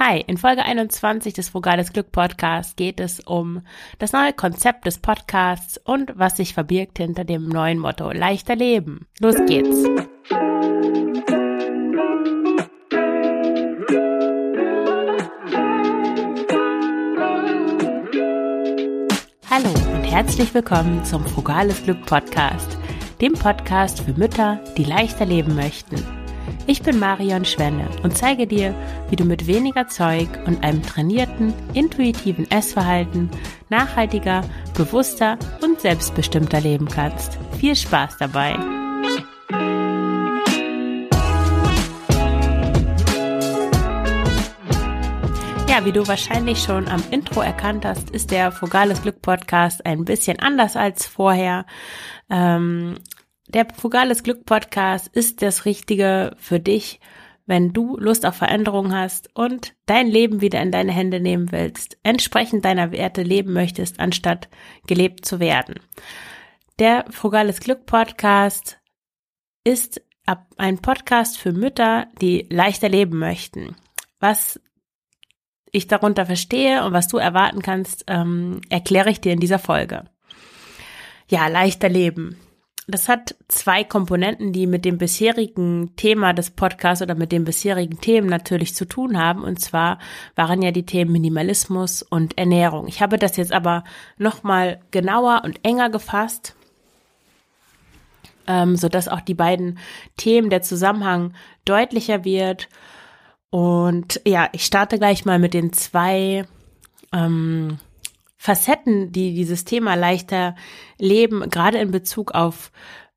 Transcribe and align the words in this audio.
Hi, 0.00 0.20
in 0.28 0.36
Folge 0.36 0.64
21 0.64 1.34
des 1.34 1.48
Frugales 1.48 1.92
Glück 1.92 2.12
Podcasts 2.12 2.76
geht 2.76 3.00
es 3.00 3.18
um 3.18 3.62
das 3.98 4.12
neue 4.12 4.32
Konzept 4.32 4.86
des 4.86 4.98
Podcasts 4.98 5.76
und 5.76 6.12
was 6.16 6.36
sich 6.36 6.54
verbirgt 6.54 6.98
hinter 6.98 7.24
dem 7.24 7.48
neuen 7.48 7.80
Motto 7.80 8.12
Leichter 8.12 8.54
Leben. 8.54 9.08
Los 9.18 9.34
geht's! 9.48 9.82
Hallo 19.50 19.70
und 19.96 20.04
herzlich 20.04 20.54
willkommen 20.54 21.04
zum 21.04 21.26
Frugales 21.26 21.82
Glück 21.82 22.06
Podcast, 22.06 22.78
dem 23.20 23.32
Podcast 23.32 24.02
für 24.02 24.12
Mütter, 24.12 24.62
die 24.76 24.84
leichter 24.84 25.26
leben 25.26 25.56
möchten. 25.56 26.17
Ich 26.70 26.82
bin 26.82 26.98
Marion 26.98 27.46
Schwenne 27.46 27.88
und 28.02 28.14
zeige 28.14 28.46
dir, 28.46 28.74
wie 29.08 29.16
du 29.16 29.24
mit 29.24 29.46
weniger 29.46 29.88
Zeug 29.88 30.28
und 30.44 30.62
einem 30.62 30.82
trainierten, 30.82 31.54
intuitiven 31.72 32.48
Essverhalten 32.50 33.30
nachhaltiger, 33.70 34.42
bewusster 34.76 35.38
und 35.62 35.80
selbstbestimmter 35.80 36.60
leben 36.60 36.86
kannst. 36.86 37.38
Viel 37.58 37.74
Spaß 37.74 38.18
dabei! 38.18 38.50
Ja, 45.70 45.86
wie 45.86 45.92
du 45.92 46.06
wahrscheinlich 46.06 46.62
schon 46.62 46.86
am 46.88 47.02
Intro 47.10 47.40
erkannt 47.40 47.86
hast, 47.86 48.10
ist 48.10 48.30
der 48.30 48.52
Vogales 48.52 49.00
Glück 49.00 49.22
Podcast 49.22 49.86
ein 49.86 50.04
bisschen 50.04 50.38
anders 50.38 50.76
als 50.76 51.06
vorher. 51.06 51.64
Ähm, 52.28 52.96
der 53.48 53.66
Fugales 53.74 54.22
Glück 54.22 54.44
Podcast 54.44 55.08
ist 55.08 55.40
das 55.40 55.64
Richtige 55.64 56.36
für 56.38 56.60
dich, 56.60 57.00
wenn 57.46 57.72
du 57.72 57.96
Lust 57.96 58.26
auf 58.26 58.36
Veränderung 58.36 58.94
hast 58.94 59.30
und 59.34 59.74
dein 59.86 60.06
Leben 60.06 60.42
wieder 60.42 60.60
in 60.60 60.70
deine 60.70 60.92
Hände 60.92 61.18
nehmen 61.18 61.50
willst, 61.50 61.96
entsprechend 62.02 62.66
deiner 62.66 62.92
Werte 62.92 63.22
leben 63.22 63.54
möchtest, 63.54 64.00
anstatt 64.00 64.48
gelebt 64.86 65.24
zu 65.24 65.40
werden. 65.40 65.80
Der 66.78 67.06
Frugales 67.10 67.60
Glück 67.60 67.86
Podcast 67.86 68.78
ist 69.64 70.02
ein 70.58 70.78
Podcast 70.78 71.38
für 71.38 71.52
Mütter, 71.52 72.06
die 72.20 72.46
leichter 72.50 72.90
leben 72.90 73.18
möchten. 73.18 73.76
Was 74.20 74.60
ich 75.72 75.86
darunter 75.86 76.26
verstehe 76.26 76.84
und 76.84 76.92
was 76.92 77.08
du 77.08 77.16
erwarten 77.16 77.62
kannst, 77.62 78.04
ähm, 78.08 78.60
erkläre 78.68 79.08
ich 79.08 79.22
dir 79.22 79.32
in 79.32 79.40
dieser 79.40 79.58
Folge. 79.58 80.04
Ja, 81.30 81.48
leichter 81.48 81.88
leben 81.88 82.38
das 82.88 83.06
hat 83.06 83.36
zwei 83.48 83.84
Komponenten, 83.84 84.54
die 84.54 84.66
mit 84.66 84.86
dem 84.86 84.96
bisherigen 84.96 85.94
Thema 85.96 86.32
des 86.32 86.50
Podcasts 86.50 87.02
oder 87.02 87.14
mit 87.14 87.32
den 87.32 87.44
bisherigen 87.44 88.00
Themen 88.00 88.28
natürlich 88.28 88.74
zu 88.74 88.86
tun 88.86 89.18
haben. 89.18 89.44
Und 89.44 89.60
zwar 89.60 89.98
waren 90.36 90.62
ja 90.62 90.70
die 90.70 90.86
Themen 90.86 91.12
Minimalismus 91.12 92.02
und 92.02 92.38
Ernährung. 92.38 92.88
Ich 92.88 93.02
habe 93.02 93.18
das 93.18 93.36
jetzt 93.36 93.52
aber 93.52 93.84
nochmal 94.16 94.80
genauer 94.90 95.42
und 95.44 95.62
enger 95.66 95.90
gefasst, 95.90 96.56
ähm, 98.46 98.74
sodass 98.74 99.06
auch 99.06 99.20
die 99.20 99.34
beiden 99.34 99.78
Themen, 100.16 100.48
der 100.48 100.62
Zusammenhang 100.62 101.34
deutlicher 101.66 102.24
wird. 102.24 102.70
Und 103.50 104.22
ja, 104.26 104.48
ich 104.52 104.64
starte 104.64 104.96
gleich 104.98 105.26
mal 105.26 105.38
mit 105.38 105.52
den 105.52 105.74
zwei 105.74 106.46
ähm, 107.12 107.78
Facetten, 108.38 109.10
die 109.10 109.34
dieses 109.34 109.64
Thema 109.64 109.96
leichter 109.96 110.54
leben, 110.98 111.50
gerade 111.50 111.78
in 111.78 111.90
Bezug 111.90 112.32
auf 112.32 112.70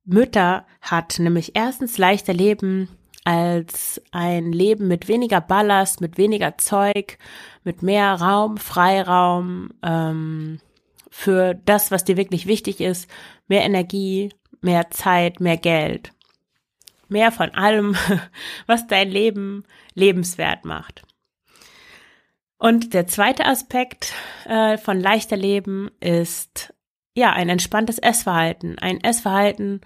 Mütter 0.03 0.65
hat, 0.81 1.19
nämlich 1.19 1.55
erstens 1.55 1.97
leichter 1.99 2.33
leben 2.33 2.89
als 3.23 4.01
ein 4.11 4.51
Leben 4.51 4.87
mit 4.87 5.07
weniger 5.07 5.39
Ballast, 5.39 6.01
mit 6.01 6.17
weniger 6.17 6.57
Zeug, 6.57 7.19
mit 7.63 7.83
mehr 7.83 8.15
Raum, 8.15 8.57
Freiraum 8.57 9.69
ähm, 9.83 10.59
für 11.11 11.53
das, 11.53 11.91
was 11.91 12.03
dir 12.03 12.17
wirklich 12.17 12.47
wichtig 12.47 12.81
ist, 12.81 13.07
mehr 13.47 13.61
Energie, 13.61 14.33
mehr 14.61 14.89
Zeit, 14.89 15.39
mehr 15.39 15.57
Geld, 15.57 16.13
mehr 17.09 17.31
von 17.31 17.51
allem, 17.51 17.95
was 18.65 18.87
dein 18.87 19.11
Leben 19.11 19.65
lebenswert 19.93 20.65
macht. 20.65 21.03
Und 22.61 22.93
der 22.93 23.07
zweite 23.07 23.45
Aspekt 23.47 24.13
äh, 24.45 24.77
von 24.77 24.99
leichter 24.99 25.35
Leben 25.35 25.89
ist 25.99 26.71
ja 27.15 27.33
ein 27.33 27.49
entspanntes 27.49 27.97
Essverhalten. 27.97 28.77
Ein 28.77 29.03
Essverhalten, 29.03 29.81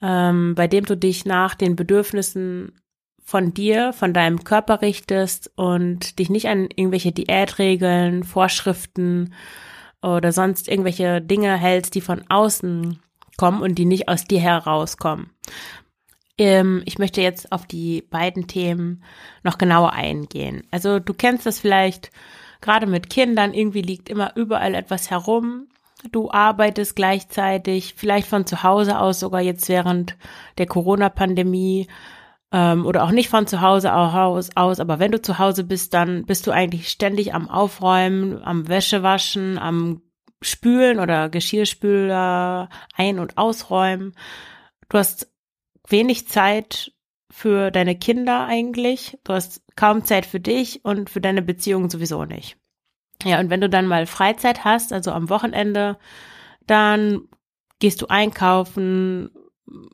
ähm, 0.00 0.54
bei 0.54 0.66
dem 0.66 0.86
du 0.86 0.96
dich 0.96 1.26
nach 1.26 1.54
den 1.54 1.76
Bedürfnissen 1.76 2.80
von 3.22 3.52
dir, 3.52 3.92
von 3.92 4.14
deinem 4.14 4.44
Körper 4.44 4.80
richtest 4.80 5.52
und 5.56 6.18
dich 6.18 6.30
nicht 6.30 6.48
an 6.48 6.68
irgendwelche 6.74 7.12
Diätregeln, 7.12 8.24
Vorschriften 8.24 9.34
oder 10.00 10.32
sonst 10.32 10.68
irgendwelche 10.68 11.20
Dinge 11.20 11.54
hältst, 11.58 11.94
die 11.94 12.00
von 12.00 12.24
außen 12.30 12.98
kommen 13.36 13.60
und 13.60 13.74
die 13.74 13.84
nicht 13.84 14.08
aus 14.08 14.24
dir 14.24 14.40
herauskommen. 14.40 15.32
Ähm, 16.38 16.82
ich 16.84 16.98
möchte 16.98 17.20
jetzt 17.20 17.52
auf 17.52 17.66
die 17.66 18.02
beiden 18.02 18.46
Themen 18.46 19.02
noch 19.42 19.58
genauer 19.58 19.92
eingehen. 19.92 20.62
Also 20.70 20.98
du 20.98 21.14
kennst 21.14 21.46
das 21.46 21.60
vielleicht 21.60 22.10
gerade 22.60 22.86
mit 22.86 23.10
Kindern, 23.10 23.54
irgendwie 23.54 23.82
liegt 23.82 24.08
immer 24.08 24.36
überall 24.36 24.74
etwas 24.74 25.10
herum. 25.10 25.68
Du 26.12 26.30
arbeitest 26.30 26.94
gleichzeitig, 26.94 27.94
vielleicht 27.96 28.28
von 28.28 28.46
zu 28.46 28.62
Hause 28.62 28.98
aus, 28.98 29.20
sogar 29.20 29.40
jetzt 29.40 29.68
während 29.68 30.16
der 30.58 30.66
Corona-Pandemie 30.66 31.88
ähm, 32.52 32.86
oder 32.86 33.04
auch 33.04 33.10
nicht 33.10 33.28
von 33.28 33.46
zu 33.46 33.60
Hause 33.60 33.94
aus, 33.94 34.50
aus, 34.54 34.78
aber 34.78 34.98
wenn 34.98 35.12
du 35.12 35.20
zu 35.20 35.38
Hause 35.38 35.64
bist, 35.64 35.94
dann 35.94 36.26
bist 36.26 36.46
du 36.46 36.52
eigentlich 36.52 36.88
ständig 36.88 37.34
am 37.34 37.48
Aufräumen, 37.48 38.42
am 38.44 38.68
Wäschewaschen, 38.68 39.58
am 39.58 40.02
Spülen 40.42 41.00
oder 41.00 41.28
Geschirrspüler 41.28 42.68
ein- 42.94 43.18
und 43.18 43.38
ausräumen. 43.38 44.14
Du 44.88 44.98
hast 44.98 45.32
wenig 45.88 46.28
Zeit 46.28 46.92
für 47.30 47.70
deine 47.70 47.96
Kinder 47.96 48.46
eigentlich. 48.46 49.18
Du 49.24 49.32
hast 49.32 49.62
kaum 49.76 50.04
Zeit 50.04 50.26
für 50.26 50.40
dich 50.40 50.84
und 50.84 51.10
für 51.10 51.20
deine 51.20 51.42
Beziehung 51.42 51.90
sowieso 51.90 52.24
nicht. 52.24 52.56
Ja, 53.24 53.40
und 53.40 53.50
wenn 53.50 53.60
du 53.60 53.68
dann 53.68 53.86
mal 53.86 54.06
Freizeit 54.06 54.64
hast, 54.64 54.92
also 54.92 55.10
am 55.10 55.28
Wochenende, 55.30 55.98
dann 56.66 57.28
gehst 57.78 58.02
du 58.02 58.06
einkaufen, 58.08 59.30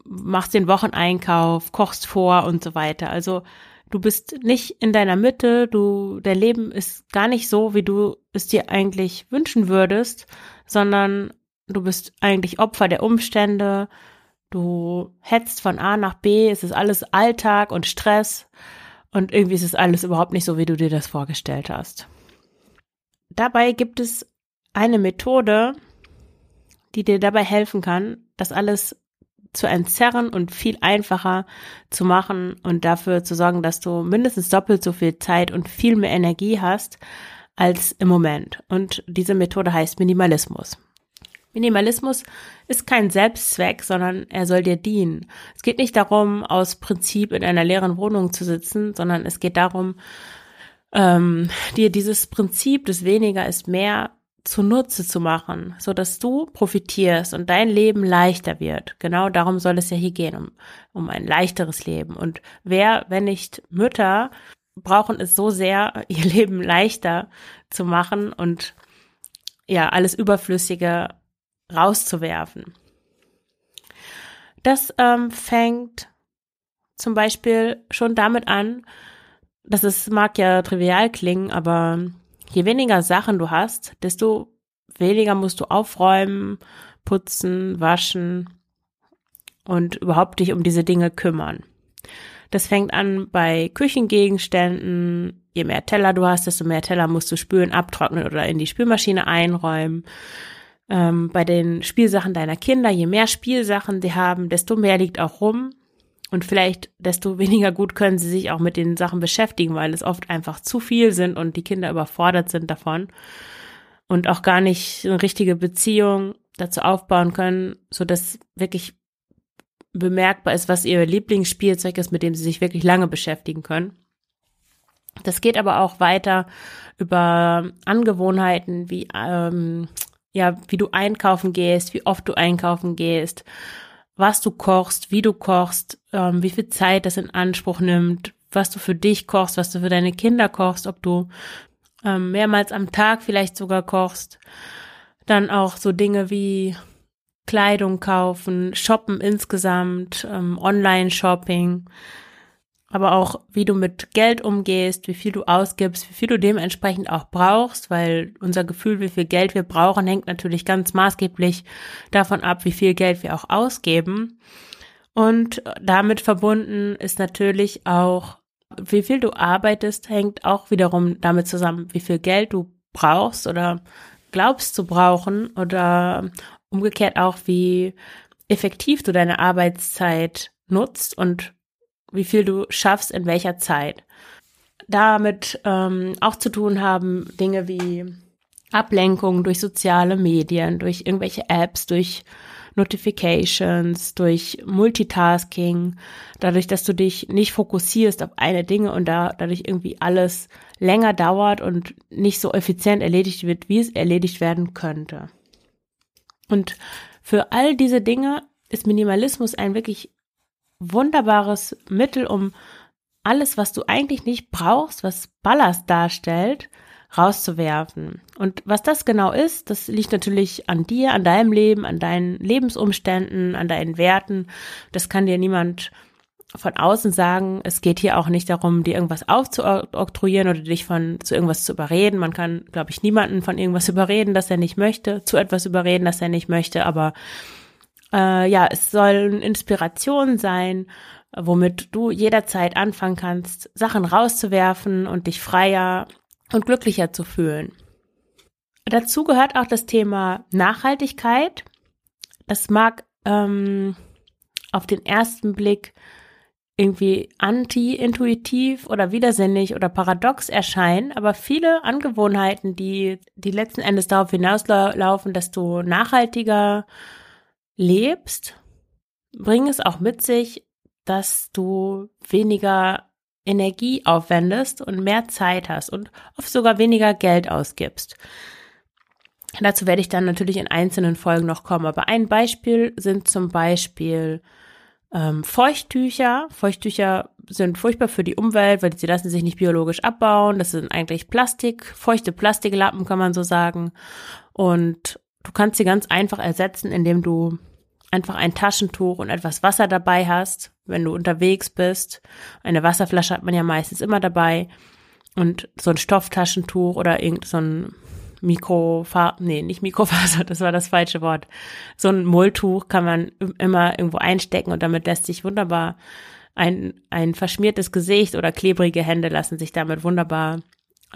machst 0.04 0.54
den 0.54 0.68
Wocheneinkauf, 0.68 1.72
kochst 1.72 2.06
vor 2.06 2.44
und 2.44 2.62
so 2.62 2.74
weiter. 2.74 3.10
Also 3.10 3.42
du 3.90 4.00
bist 4.00 4.36
nicht 4.42 4.82
in 4.82 4.92
deiner 4.92 5.16
Mitte, 5.16 5.68
du, 5.68 6.20
dein 6.20 6.38
Leben 6.38 6.72
ist 6.72 7.10
gar 7.12 7.28
nicht 7.28 7.48
so, 7.48 7.74
wie 7.74 7.82
du 7.82 8.16
es 8.32 8.46
dir 8.46 8.70
eigentlich 8.70 9.26
wünschen 9.30 9.68
würdest, 9.68 10.26
sondern 10.66 11.32
du 11.68 11.82
bist 11.82 12.12
eigentlich 12.20 12.58
Opfer 12.58 12.88
der 12.88 13.02
Umstände, 13.02 13.88
Du 14.52 15.14
hetzt 15.20 15.62
von 15.62 15.78
A 15.78 15.96
nach 15.96 16.12
B, 16.12 16.50
es 16.50 16.62
ist 16.62 16.72
alles 16.72 17.02
Alltag 17.04 17.72
und 17.72 17.86
Stress 17.86 18.50
und 19.10 19.32
irgendwie 19.32 19.54
ist 19.54 19.62
es 19.62 19.74
alles 19.74 20.04
überhaupt 20.04 20.32
nicht 20.32 20.44
so, 20.44 20.58
wie 20.58 20.66
du 20.66 20.76
dir 20.76 20.90
das 20.90 21.06
vorgestellt 21.06 21.70
hast. 21.70 22.06
Dabei 23.30 23.72
gibt 23.72 23.98
es 23.98 24.30
eine 24.74 24.98
Methode, 24.98 25.72
die 26.94 27.02
dir 27.02 27.18
dabei 27.18 27.42
helfen 27.42 27.80
kann, 27.80 28.26
das 28.36 28.52
alles 28.52 29.00
zu 29.54 29.66
entzerren 29.66 30.28
und 30.28 30.50
viel 30.50 30.76
einfacher 30.82 31.46
zu 31.88 32.04
machen 32.04 32.56
und 32.62 32.84
dafür 32.84 33.24
zu 33.24 33.34
sorgen, 33.34 33.62
dass 33.62 33.80
du 33.80 34.02
mindestens 34.02 34.50
doppelt 34.50 34.84
so 34.84 34.92
viel 34.92 35.18
Zeit 35.18 35.50
und 35.50 35.70
viel 35.70 35.96
mehr 35.96 36.10
Energie 36.10 36.60
hast 36.60 36.98
als 37.56 37.92
im 37.92 38.08
Moment. 38.08 38.62
Und 38.68 39.02
diese 39.06 39.32
Methode 39.34 39.72
heißt 39.72 39.98
Minimalismus. 39.98 40.76
Minimalismus 41.52 42.22
ist 42.66 42.86
kein 42.86 43.10
Selbstzweck, 43.10 43.82
sondern 43.82 44.26
er 44.30 44.46
soll 44.46 44.62
dir 44.62 44.76
dienen. 44.76 45.26
Es 45.54 45.62
geht 45.62 45.78
nicht 45.78 45.96
darum, 45.96 46.44
aus 46.44 46.76
Prinzip 46.76 47.32
in 47.32 47.44
einer 47.44 47.64
leeren 47.64 47.96
Wohnung 47.96 48.32
zu 48.32 48.44
sitzen, 48.44 48.94
sondern 48.94 49.26
es 49.26 49.38
geht 49.38 49.56
darum, 49.56 49.96
ähm, 50.92 51.48
dir 51.76 51.90
dieses 51.90 52.26
Prinzip 52.26 52.86
des 52.86 53.04
weniger 53.04 53.46
ist 53.46 53.68
mehr 53.68 54.12
zunutze 54.44 55.06
zu 55.06 55.20
machen, 55.20 55.74
so 55.78 55.92
dass 55.92 56.18
du 56.18 56.46
profitierst 56.46 57.32
und 57.32 57.48
dein 57.48 57.68
Leben 57.68 58.04
leichter 58.04 58.58
wird. 58.58 58.96
Genau 58.98 59.28
darum 59.28 59.58
soll 59.58 59.78
es 59.78 59.90
ja 59.90 59.96
hier 59.96 60.10
gehen, 60.10 60.34
um, 60.34 60.52
um 60.92 61.10
ein 61.10 61.26
leichteres 61.26 61.86
Leben. 61.86 62.16
Und 62.16 62.42
wer, 62.64 63.06
wenn 63.08 63.24
nicht 63.24 63.62
Mütter, 63.70 64.30
brauchen 64.74 65.20
es 65.20 65.36
so 65.36 65.50
sehr, 65.50 66.04
ihr 66.08 66.24
Leben 66.24 66.62
leichter 66.62 67.28
zu 67.70 67.84
machen 67.84 68.32
und 68.32 68.74
ja, 69.68 69.88
alles 69.90 70.14
Überflüssige 70.14 71.08
rauszuwerfen. 71.74 72.74
Das 74.62 74.94
ähm, 74.98 75.30
fängt 75.30 76.08
zum 76.96 77.14
Beispiel 77.14 77.84
schon 77.90 78.14
damit 78.14 78.48
an, 78.48 78.86
dass 79.64 79.82
es 79.82 80.08
mag 80.10 80.38
ja 80.38 80.62
trivial 80.62 81.10
klingen, 81.10 81.50
aber 81.50 81.98
je 82.50 82.64
weniger 82.64 83.02
Sachen 83.02 83.38
du 83.38 83.50
hast, 83.50 83.94
desto 84.02 84.52
weniger 84.98 85.34
musst 85.34 85.60
du 85.60 85.64
aufräumen, 85.64 86.58
putzen, 87.04 87.80
waschen 87.80 88.50
und 89.64 89.96
überhaupt 89.96 90.40
dich 90.40 90.52
um 90.52 90.62
diese 90.62 90.84
Dinge 90.84 91.10
kümmern. 91.10 91.64
Das 92.50 92.66
fängt 92.66 92.92
an 92.92 93.30
bei 93.30 93.70
Küchengegenständen. 93.72 95.48
Je 95.54 95.64
mehr 95.64 95.86
Teller 95.86 96.12
du 96.12 96.26
hast, 96.26 96.46
desto 96.46 96.64
mehr 96.64 96.82
Teller 96.82 97.08
musst 97.08 97.32
du 97.32 97.36
spülen, 97.36 97.72
abtrocknen 97.72 98.26
oder 98.26 98.46
in 98.46 98.58
die 98.58 98.66
Spülmaschine 98.66 99.26
einräumen. 99.26 100.04
Ähm, 100.92 101.30
bei 101.32 101.42
den 101.42 101.82
Spielsachen 101.82 102.34
deiner 102.34 102.54
Kinder, 102.54 102.90
je 102.90 103.06
mehr 103.06 103.26
Spielsachen 103.26 104.02
sie 104.02 104.12
haben, 104.12 104.50
desto 104.50 104.76
mehr 104.76 104.98
liegt 104.98 105.18
auch 105.18 105.40
rum. 105.40 105.70
Und 106.30 106.44
vielleicht 106.44 106.90
desto 106.98 107.38
weniger 107.38 107.72
gut 107.72 107.94
können 107.94 108.18
sie 108.18 108.28
sich 108.28 108.50
auch 108.50 108.58
mit 108.58 108.76
den 108.76 108.98
Sachen 108.98 109.18
beschäftigen, 109.18 109.74
weil 109.74 109.94
es 109.94 110.02
oft 110.02 110.28
einfach 110.28 110.60
zu 110.60 110.80
viel 110.80 111.12
sind 111.12 111.38
und 111.38 111.56
die 111.56 111.64
Kinder 111.64 111.90
überfordert 111.90 112.50
sind 112.50 112.70
davon 112.70 113.08
und 114.06 114.28
auch 114.28 114.42
gar 114.42 114.60
nicht 114.60 115.06
eine 115.06 115.22
richtige 115.22 115.56
Beziehung 115.56 116.34
dazu 116.58 116.82
aufbauen 116.82 117.32
können, 117.32 117.76
so 117.88 118.04
dass 118.04 118.38
wirklich 118.54 118.92
bemerkbar 119.94 120.52
ist, 120.52 120.68
was 120.68 120.84
ihr 120.84 121.06
Lieblingsspielzeug 121.06 121.96
ist, 121.96 122.12
mit 122.12 122.22
dem 122.22 122.34
sie 122.34 122.44
sich 122.44 122.60
wirklich 122.60 122.82
lange 122.82 123.08
beschäftigen 123.08 123.62
können. 123.62 123.96
Das 125.24 125.40
geht 125.40 125.56
aber 125.56 125.80
auch 125.80 126.00
weiter 126.00 126.46
über 126.98 127.70
Angewohnheiten 127.86 128.90
wie 128.90 129.08
ähm, 129.14 129.88
ja, 130.32 130.56
wie 130.68 130.76
du 130.76 130.88
einkaufen 130.92 131.52
gehst, 131.52 131.94
wie 131.94 132.06
oft 132.06 132.28
du 132.28 132.34
einkaufen 132.34 132.96
gehst, 132.96 133.44
was 134.16 134.40
du 134.40 134.50
kochst, 134.50 135.10
wie 135.10 135.22
du 135.22 135.32
kochst, 135.32 135.98
ähm, 136.12 136.42
wie 136.42 136.50
viel 136.50 136.68
Zeit 136.68 137.06
das 137.06 137.16
in 137.16 137.30
Anspruch 137.30 137.80
nimmt, 137.80 138.34
was 138.50 138.70
du 138.70 138.78
für 138.78 138.94
dich 138.94 139.26
kochst, 139.26 139.56
was 139.56 139.70
du 139.70 139.80
für 139.80 139.88
deine 139.88 140.12
Kinder 140.12 140.48
kochst, 140.48 140.86
ob 140.86 141.02
du 141.02 141.28
ähm, 142.04 142.30
mehrmals 142.30 142.72
am 142.72 142.92
Tag 142.92 143.22
vielleicht 143.22 143.56
sogar 143.56 143.82
kochst. 143.82 144.38
Dann 145.26 145.50
auch 145.50 145.76
so 145.76 145.92
Dinge 145.92 146.30
wie 146.30 146.76
Kleidung 147.46 148.00
kaufen, 148.00 148.74
shoppen 148.74 149.20
insgesamt, 149.20 150.26
ähm, 150.30 150.58
Online-Shopping, 150.58 151.84
aber 152.92 153.12
auch 153.12 153.40
wie 153.50 153.64
du 153.64 153.74
mit 153.74 154.12
Geld 154.12 154.42
umgehst, 154.42 155.08
wie 155.08 155.14
viel 155.14 155.32
du 155.32 155.44
ausgibst, 155.44 156.08
wie 156.08 156.14
viel 156.14 156.28
du 156.28 156.38
dementsprechend 156.38 157.10
auch 157.10 157.30
brauchst, 157.30 157.90
weil 157.90 158.34
unser 158.40 158.64
Gefühl, 158.64 159.00
wie 159.00 159.08
viel 159.08 159.24
Geld 159.24 159.54
wir 159.54 159.62
brauchen, 159.62 160.06
hängt 160.06 160.26
natürlich 160.26 160.66
ganz 160.66 160.92
maßgeblich 160.92 161.64
davon 162.10 162.42
ab, 162.42 162.66
wie 162.66 162.72
viel 162.72 162.92
Geld 162.92 163.22
wir 163.22 163.34
auch 163.34 163.48
ausgeben. 163.48 164.38
Und 165.14 165.62
damit 165.80 166.20
verbunden 166.20 166.94
ist 166.96 167.18
natürlich 167.18 167.86
auch, 167.86 168.38
wie 168.80 169.02
viel 169.02 169.20
du 169.20 169.32
arbeitest, 169.32 170.10
hängt 170.10 170.44
auch 170.44 170.70
wiederum 170.70 171.18
damit 171.20 171.48
zusammen, 171.48 171.88
wie 171.92 172.00
viel 172.00 172.18
Geld 172.18 172.52
du 172.52 172.70
brauchst 172.92 173.46
oder 173.46 173.80
glaubst 174.32 174.74
zu 174.74 174.86
brauchen 174.86 175.48
oder 175.56 176.30
umgekehrt 176.68 177.16
auch, 177.16 177.38
wie 177.46 177.94
effektiv 178.48 179.02
du 179.02 179.12
deine 179.12 179.38
Arbeitszeit 179.38 180.52
nutzt 180.68 181.16
und 181.16 181.54
wie 182.12 182.24
viel 182.24 182.44
du 182.44 182.66
schaffst 182.68 183.10
in 183.10 183.26
welcher 183.26 183.58
Zeit. 183.58 184.04
Damit 184.88 185.60
ähm, 185.64 186.14
auch 186.20 186.36
zu 186.36 186.50
tun 186.50 186.80
haben 186.80 187.28
Dinge 187.38 187.68
wie 187.68 188.04
Ablenkung 188.72 189.44
durch 189.44 189.60
soziale 189.60 190.16
Medien, 190.16 190.78
durch 190.78 191.02
irgendwelche 191.04 191.48
Apps, 191.48 191.86
durch 191.86 192.24
Notifications, 192.74 194.14
durch 194.14 194.58
Multitasking, 194.64 195.96
dadurch, 196.40 196.66
dass 196.66 196.84
du 196.84 196.94
dich 196.94 197.28
nicht 197.28 197.52
fokussierst 197.52 198.22
auf 198.22 198.30
eine 198.36 198.64
Dinge 198.64 198.92
und 198.92 199.06
da 199.06 199.34
dadurch 199.36 199.64
irgendwie 199.66 200.00
alles 200.00 200.48
länger 200.78 201.12
dauert 201.12 201.60
und 201.60 201.94
nicht 202.10 202.40
so 202.40 202.52
effizient 202.52 203.02
erledigt 203.02 203.46
wird, 203.46 203.68
wie 203.68 203.78
es 203.78 203.90
erledigt 203.90 204.40
werden 204.40 204.74
könnte. 204.74 205.28
Und 206.48 206.76
für 207.22 207.52
all 207.52 207.76
diese 207.76 208.00
Dinge 208.00 208.42
ist 208.68 208.86
Minimalismus 208.86 209.54
ein 209.54 209.74
wirklich 209.74 210.10
wunderbares 210.82 211.76
Mittel, 211.88 212.26
um 212.26 212.52
alles, 213.22 213.56
was 213.56 213.72
du 213.72 213.84
eigentlich 213.86 214.24
nicht 214.24 214.50
brauchst, 214.50 215.04
was 215.04 215.28
Ballast 215.42 215.88
darstellt, 215.88 216.68
rauszuwerfen. 217.16 218.20
Und 218.38 218.62
was 218.64 218.82
das 218.82 219.04
genau 219.04 219.32
ist, 219.32 219.70
das 219.70 219.88
liegt 219.88 220.12
natürlich 220.12 220.68
an 220.68 220.86
dir, 220.86 221.12
an 221.12 221.24
deinem 221.24 221.52
Leben, 221.52 221.84
an 221.84 221.98
deinen 221.98 222.38
Lebensumständen, 222.38 223.54
an 223.54 223.68
deinen 223.68 223.98
Werten. 223.98 224.46
Das 224.92 225.08
kann 225.08 225.26
dir 225.26 225.38
niemand 225.38 225.92
von 226.54 226.76
außen 226.76 227.12
sagen. 227.12 227.60
Es 227.64 227.80
geht 227.80 227.98
hier 227.98 228.18
auch 228.18 228.28
nicht 228.28 228.50
darum, 228.50 228.82
dir 228.82 228.94
irgendwas 228.94 229.28
aufzuoktroyieren 229.28 230.48
oder 230.48 230.60
dich 230.60 230.84
von 230.84 231.18
zu 231.22 231.34
irgendwas 231.34 231.64
zu 231.64 231.72
überreden. 231.72 232.18
Man 232.18 232.32
kann, 232.32 232.64
glaube 232.72 232.90
ich, 232.90 233.02
niemanden 233.02 233.42
von 233.42 233.58
irgendwas 233.58 233.88
überreden, 233.90 234.34
das 234.34 234.50
er 234.50 234.56
nicht 234.56 234.76
möchte, 234.76 235.22
zu 235.24 235.36
etwas 235.36 235.66
überreden, 235.66 236.04
das 236.04 236.20
er 236.20 236.28
nicht 236.28 236.48
möchte. 236.48 236.86
Aber 236.86 237.12
äh, 238.12 238.48
ja, 238.48 238.68
es 238.70 238.90
sollen 238.90 239.42
Inspirationen 239.42 240.38
sein, 240.38 240.86
womit 241.36 241.94
du 241.94 242.10
jederzeit 242.10 242.76
anfangen 242.76 243.16
kannst, 243.16 243.70
Sachen 243.74 244.04
rauszuwerfen 244.04 245.06
und 245.06 245.26
dich 245.26 245.40
freier 245.40 246.06
und 246.52 246.66
glücklicher 246.66 247.12
zu 247.12 247.24
fühlen. 247.24 247.72
Dazu 248.84 249.24
gehört 249.24 249.56
auch 249.56 249.66
das 249.66 249.86
Thema 249.86 250.44
Nachhaltigkeit. 250.52 251.64
Das 252.46 252.68
mag 252.68 253.04
ähm, 253.24 253.96
auf 254.72 254.86
den 254.86 255.06
ersten 255.06 255.54
Blick 255.54 255.94
irgendwie 256.76 257.28
anti-intuitiv 257.38 258.86
oder 258.88 259.12
widersinnig 259.12 259.74
oder 259.74 259.88
paradox 259.88 260.48
erscheinen, 260.48 261.12
aber 261.12 261.34
viele 261.34 261.84
Angewohnheiten, 261.84 262.74
die, 262.74 263.20
die 263.36 263.50
letzten 263.50 263.82
Endes 263.82 264.08
darauf 264.08 264.30
hinauslaufen, 264.30 265.32
dass 265.32 265.50
du 265.50 265.82
nachhaltiger 265.82 266.86
lebst, 267.76 268.54
bring 269.36 269.68
es 269.68 269.80
auch 269.80 270.00
mit 270.00 270.22
sich, 270.22 270.66
dass 271.04 271.50
du 271.52 272.08
weniger 272.28 273.10
Energie 273.44 274.06
aufwendest 274.06 274.80
und 274.80 275.02
mehr 275.02 275.26
Zeit 275.28 275.68
hast 275.68 275.90
und 275.90 276.10
oft 276.38 276.48
sogar 276.48 276.78
weniger 276.78 277.12
Geld 277.14 277.50
ausgibst. 277.50 278.16
Dazu 279.60 279.86
werde 279.86 280.00
ich 280.00 280.08
dann 280.08 280.24
natürlich 280.24 280.56
in 280.56 280.68
einzelnen 280.68 281.16
Folgen 281.16 281.46
noch 281.46 281.64
kommen. 281.64 281.86
Aber 281.86 282.08
ein 282.08 282.28
Beispiel 282.28 282.94
sind 282.96 283.28
zum 283.28 283.48
Beispiel 283.48 284.40
ähm, 285.12 285.44
Feuchttücher. 285.44 286.48
Feuchttücher 286.50 287.30
sind 287.48 287.76
furchtbar 287.76 288.08
für 288.08 288.24
die 288.24 288.36
Umwelt, 288.36 288.82
weil 288.82 288.96
sie 288.96 289.06
lassen 289.06 289.28
sich 289.28 289.42
nicht 289.42 289.58
biologisch 289.58 290.00
abbauen. 290.00 290.58
Das 290.58 290.70
sind 290.70 290.90
eigentlich 290.90 291.28
Plastik, 291.28 291.84
feuchte 291.84 292.32
Plastiklappen, 292.32 293.04
kann 293.04 293.18
man 293.18 293.34
so 293.34 293.42
sagen. 293.42 293.92
Und 294.54 295.20
du 295.42 295.52
kannst 295.52 295.76
sie 295.76 295.84
ganz 295.84 296.06
einfach 296.06 296.38
ersetzen, 296.38 296.92
indem 296.92 297.22
du 297.22 297.58
einfach 298.10 298.34
ein 298.34 298.54
Taschentuch 298.54 299.18
und 299.18 299.30
etwas 299.30 299.62
Wasser 299.62 299.88
dabei 299.88 300.26
hast, 300.26 300.72
wenn 300.84 301.04
du 301.04 301.14
unterwegs 301.14 301.70
bist. 301.70 302.22
Eine 302.62 302.82
Wasserflasche 302.82 303.34
hat 303.34 303.42
man 303.42 303.54
ja 303.54 303.62
meistens 303.62 304.00
immer 304.00 304.20
dabei. 304.20 304.68
Und 305.34 305.68
so 305.80 305.90
ein 305.90 305.96
Stofftaschentuch 305.96 306.96
oder 306.96 307.22
irgend 307.22 307.46
so 307.46 307.56
ein 307.56 307.94
Mikrofaser, 308.42 309.36
nee, 309.38 309.62
nicht 309.62 309.82
Mikrofaser, 309.82 310.44
das 310.46 310.60
war 310.60 310.72
das 310.72 310.88
falsche 310.88 311.22
Wort. 311.22 311.46
So 311.96 312.08
ein 312.08 312.24
Mulltuch 312.24 312.88
kann 312.88 313.04
man 313.04 313.32
immer 313.58 313.98
irgendwo 313.98 314.18
einstecken 314.18 314.72
und 314.72 314.82
damit 314.82 315.06
lässt 315.06 315.24
sich 315.26 315.44
wunderbar 315.44 315.96
ein, 316.54 317.00
ein 317.08 317.34
verschmiertes 317.34 317.92
Gesicht 317.92 318.34
oder 318.34 318.52
klebrige 318.52 319.02
Hände 319.02 319.28
lassen 319.28 319.58
sich 319.58 319.72
damit 319.72 320.04
wunderbar 320.04 320.60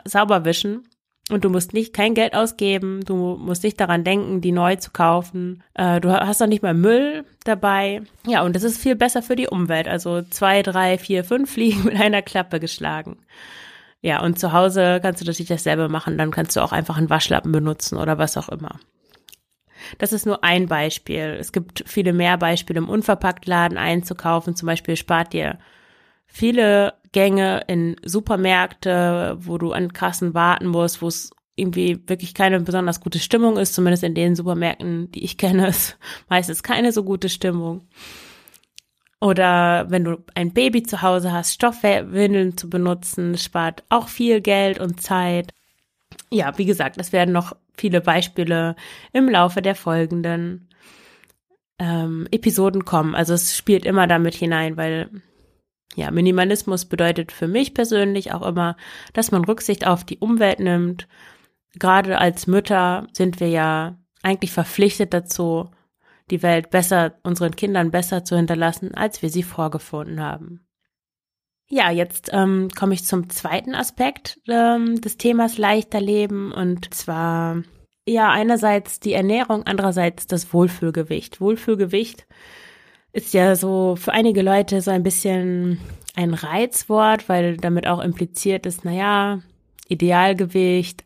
sauber 0.05 0.45
wischen. 0.45 0.89
Und 1.29 1.45
du 1.45 1.51
musst 1.51 1.73
nicht 1.73 1.93
kein 1.93 2.15
Geld 2.15 2.35
ausgeben, 2.35 3.01
du 3.05 3.37
musst 3.37 3.65
nicht 3.65 3.81
daran 3.81 4.05
denken, 4.05 4.41
die 4.41 4.53
neu 4.53 4.77
zu 4.77 4.93
kaufen. 4.93 5.65
Äh, 5.75 6.01
du 6.01 6.13
hast 6.13 6.41
auch 6.41 6.47
nicht 6.47 6.63
mal 6.63 6.75
Müll 6.75 7.25
dabei. 7.43 8.03
Ja, 8.27 8.43
und 8.43 8.55
das 8.55 8.63
ist 8.63 8.79
viel 8.79 8.95
besser 8.95 9.23
für 9.23 9.35
die 9.35 9.49
Umwelt. 9.49 9.89
Also 9.89 10.23
zwei, 10.23 10.63
drei, 10.63 10.99
vier, 10.99 11.25
fünf 11.25 11.53
Fliegen 11.53 11.83
mit 11.85 12.01
einer 12.01 12.23
Klappe 12.23 12.61
geschlagen. 12.61 13.19
Ja, 14.03 14.23
und 14.23 14.39
zu 14.39 14.53
Hause 14.53 15.01
kannst 15.03 15.21
du 15.21 15.25
natürlich 15.25 15.49
dasselbe 15.49 15.89
machen. 15.89 16.17
Dann 16.17 16.31
kannst 16.31 16.55
du 16.55 16.61
auch 16.61 16.71
einfach 16.71 16.97
einen 16.97 17.11
Waschlappen 17.11 17.51
benutzen 17.51 17.99
oder 17.99 18.19
was 18.19 18.37
auch 18.37 18.49
immer. 18.49 18.79
Das 19.99 20.13
ist 20.13 20.27
nur 20.27 20.45
ein 20.45 20.67
Beispiel. 20.69 21.37
Es 21.41 21.51
gibt 21.51 21.83
viele 21.87 22.13
mehr 22.13 22.39
Beispiele 22.39 22.79
im 22.79 22.89
Unverpacktladen 22.89 23.79
einzukaufen. 23.79 24.55
Zum 24.55 24.67
Beispiel 24.67 24.95
spart 24.95 25.33
dir 25.33 25.59
viele 26.27 26.95
Gänge 27.13 27.63
in 27.67 27.97
Supermärkte, 28.05 29.39
wo 29.41 29.59
du 29.59 29.73
an 29.73 29.93
Kassen 29.93 30.35
warten 30.35 30.67
musst, 30.67 31.01
wo 31.01 31.09
es 31.09 31.31
irgendwie 31.57 31.99
wirklich 32.07 32.35
keine 32.35 32.61
besonders 32.61 33.01
gute 33.01 33.19
Stimmung 33.19 33.57
ist, 33.57 33.75
zumindest 33.75 34.05
in 34.05 34.15
den 34.15 34.37
Supermärkten, 34.37 35.11
die 35.13 35.25
ich 35.25 35.39
kenne, 35.39 35.69
ist 35.69 35.99
meistens 36.29 36.63
keine 36.63 36.93
so 36.93 37.03
gute 37.03 37.29
Stimmung. 37.29 37.89
Oder 39.19 39.87
wenn 39.91 40.05
du 40.05 40.23
ein 40.35 40.53
Baby 40.53 40.83
zu 40.83 41.01
Hause 41.01 41.33
hast, 41.33 41.55
Stoffwindeln 41.55 42.57
zu 42.57 42.69
benutzen, 42.69 43.39
spart 43.39 43.83
auch 43.89 44.09
viel 44.09 44.43
Geld 44.43 44.79
und 44.79 45.01
Zeit. 45.01 45.55
Ja, 46.31 46.57
wie 46.59 46.67
gesagt, 46.67 46.99
es 46.99 47.13
werden 47.13 47.33
noch 47.33 47.57
viele 47.77 48.03
Beispiele 48.03 48.77
im 49.13 49.29
Laufe 49.29 49.63
der 49.63 49.75
folgenden 49.75 50.69
ähm, 51.79 52.29
Episoden 52.31 52.85
kommen. 52.85 53.15
Also 53.15 53.33
es 53.33 53.57
spielt 53.57 53.87
immer 53.87 54.07
damit 54.07 54.35
hinein, 54.35 54.77
weil 54.77 55.09
ja, 55.95 56.11
Minimalismus 56.11 56.85
bedeutet 56.85 57.33
für 57.33 57.49
mich 57.49 57.73
persönlich 57.73 58.33
auch 58.33 58.43
immer, 58.43 58.77
dass 59.13 59.31
man 59.31 59.45
Rücksicht 59.45 59.87
auf 59.87 60.05
die 60.05 60.19
Umwelt 60.19 60.61
nimmt. 60.61 61.09
Gerade 61.75 62.19
als 62.19 62.47
Mütter 62.47 63.07
sind 63.13 63.41
wir 63.41 63.49
ja 63.49 63.99
eigentlich 64.23 64.53
verpflichtet 64.53 65.15
dazu, 65.15 65.71
die 66.31 66.43
Welt 66.43 66.71
besser, 66.71 67.15
unseren 67.23 67.55
Kindern 67.55 67.91
besser 67.91 68.25
zu 68.25 68.37
hinterlassen, 68.37 68.95
als 68.95 69.23
wir 69.23 69.31
sie 69.31 69.43
vorgefunden 69.43 70.21
haben. 70.21 70.67
Ja, 71.69 71.91
jetzt 71.91 72.31
ähm, 72.33 72.69
komme 72.77 72.95
ich 72.95 73.05
zum 73.05 73.29
zweiten 73.31 73.75
Aspekt 73.75 74.41
ähm, 74.49 75.01
des 75.01 75.17
Themas 75.17 75.59
leichter 75.59 76.01
Leben 76.01 76.53
und 76.53 76.95
zwar 76.95 77.63
ja 78.07 78.31
einerseits 78.31 79.01
die 79.01 79.15
Ernährung, 79.15 79.65
andererseits 79.65 80.27
das 80.27 80.53
Wohlfühlgewicht. 80.53 81.41
Wohlfühlgewicht 81.41 82.27
ist 83.17 83.33
ja 83.33 83.57
so 83.57 83.97
für 83.97 84.13
einige 84.13 84.43
Leute 84.43 84.83
so 84.83 84.91
ein 84.91 85.03
bisschen 85.03 85.81
ein 86.15 86.35
Reizwort, 86.35 87.31
weil 87.31 87.57
damit 87.57 87.87
auch 87.87 88.01
impliziert 88.01 88.67
ist, 88.67 88.85
naja, 88.85 89.41
Idealgewicht, 89.89 91.03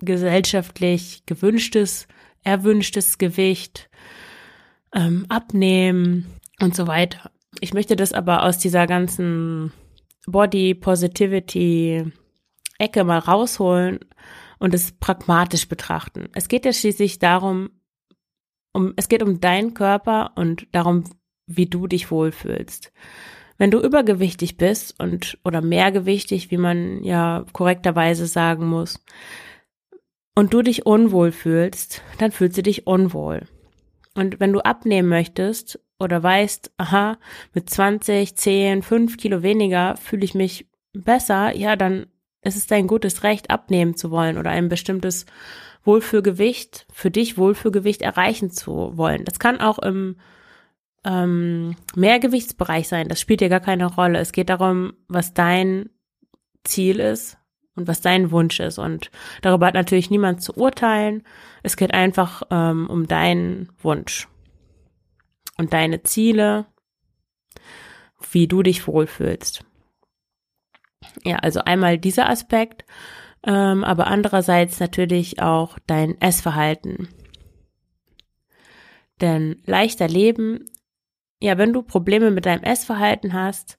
gesellschaftlich 0.00 1.22
gewünschtes, 1.24 2.06
erwünschtes 2.44 3.16
Gewicht, 3.16 3.88
ähm, 4.94 5.24
abnehmen 5.30 6.26
und 6.60 6.76
so 6.76 6.86
weiter. 6.86 7.30
Ich 7.60 7.72
möchte 7.72 7.96
das 7.96 8.12
aber 8.12 8.42
aus 8.42 8.58
dieser 8.58 8.86
ganzen 8.86 9.72
Body 10.26 10.74
Positivity 10.74 12.12
Ecke 12.78 13.02
mal 13.02 13.18
rausholen 13.18 14.00
und 14.58 14.74
es 14.74 14.92
pragmatisch 14.92 15.68
betrachten. 15.68 16.28
Es 16.34 16.48
geht 16.48 16.66
ja 16.66 16.72
schließlich 16.74 17.18
darum, 17.18 17.70
um, 18.72 18.92
es 18.96 19.08
geht 19.08 19.22
um 19.22 19.40
deinen 19.40 19.72
Körper 19.72 20.32
und 20.34 20.66
darum, 20.72 21.04
wie 21.56 21.66
du 21.66 21.86
dich 21.86 22.10
wohlfühlst. 22.10 22.92
Wenn 23.58 23.70
du 23.70 23.80
übergewichtig 23.80 24.56
bist 24.56 24.98
und 24.98 25.38
oder 25.44 25.60
mehrgewichtig, 25.60 26.50
wie 26.50 26.56
man 26.56 27.02
ja 27.02 27.44
korrekterweise 27.52 28.26
sagen 28.26 28.66
muss, 28.66 29.04
und 30.34 30.54
du 30.54 30.62
dich 30.62 30.86
unwohl 30.86 31.32
fühlst, 31.32 32.02
dann 32.18 32.32
fühlst 32.32 32.56
du 32.56 32.62
dich 32.62 32.86
unwohl. 32.86 33.46
Und 34.14 34.40
wenn 34.40 34.52
du 34.52 34.60
abnehmen 34.60 35.08
möchtest 35.08 35.78
oder 35.98 36.22
weißt, 36.22 36.72
aha, 36.78 37.18
mit 37.52 37.68
20, 37.68 38.34
10, 38.36 38.82
5 38.82 39.16
Kilo 39.18 39.42
weniger 39.42 39.96
fühle 39.96 40.24
ich 40.24 40.34
mich 40.34 40.66
besser, 40.92 41.54
ja, 41.54 41.76
dann 41.76 42.06
ist 42.42 42.56
es 42.56 42.66
dein 42.66 42.86
gutes 42.86 43.22
Recht, 43.22 43.50
abnehmen 43.50 43.96
zu 43.96 44.10
wollen 44.10 44.38
oder 44.38 44.50
ein 44.50 44.68
bestimmtes 44.68 45.26
Wohlfühlgewicht, 45.84 46.86
für 46.92 47.10
dich 47.10 47.36
Wohlfühlgewicht 47.36 48.02
erreichen 48.02 48.50
zu 48.50 48.96
wollen. 48.96 49.24
Das 49.24 49.38
kann 49.38 49.60
auch 49.60 49.78
im 49.78 50.16
ähm, 51.04 51.76
Mehrgewichtsbereich 51.94 52.88
sein. 52.88 53.08
Das 53.08 53.20
spielt 53.20 53.40
dir 53.40 53.48
gar 53.48 53.60
keine 53.60 53.86
Rolle. 53.86 54.18
Es 54.18 54.32
geht 54.32 54.50
darum, 54.50 54.94
was 55.08 55.34
dein 55.34 55.90
Ziel 56.64 57.00
ist 57.00 57.38
und 57.74 57.88
was 57.88 58.00
dein 58.00 58.30
Wunsch 58.30 58.60
ist. 58.60 58.78
Und 58.78 59.10
darüber 59.42 59.66
hat 59.66 59.74
natürlich 59.74 60.10
niemand 60.10 60.42
zu 60.42 60.56
urteilen. 60.56 61.22
Es 61.62 61.76
geht 61.76 61.94
einfach 61.94 62.42
ähm, 62.50 62.88
um 62.88 63.06
deinen 63.06 63.70
Wunsch 63.82 64.28
und 65.56 65.72
deine 65.72 66.02
Ziele, 66.02 66.66
wie 68.32 68.46
du 68.46 68.62
dich 68.62 68.86
wohlfühlst. 68.86 69.64
Ja, 71.24 71.36
also 71.36 71.60
einmal 71.60 71.98
dieser 71.98 72.28
Aspekt, 72.28 72.84
ähm, 73.46 73.84
aber 73.84 74.06
andererseits 74.06 74.80
natürlich 74.80 75.40
auch 75.40 75.78
dein 75.86 76.20
Essverhalten. 76.20 77.08
Denn 79.20 79.62
leichter 79.66 80.08
Leben, 80.08 80.66
ja, 81.40 81.58
wenn 81.58 81.72
du 81.72 81.82
Probleme 81.82 82.30
mit 82.30 82.46
deinem 82.46 82.62
Essverhalten 82.62 83.32
hast, 83.32 83.78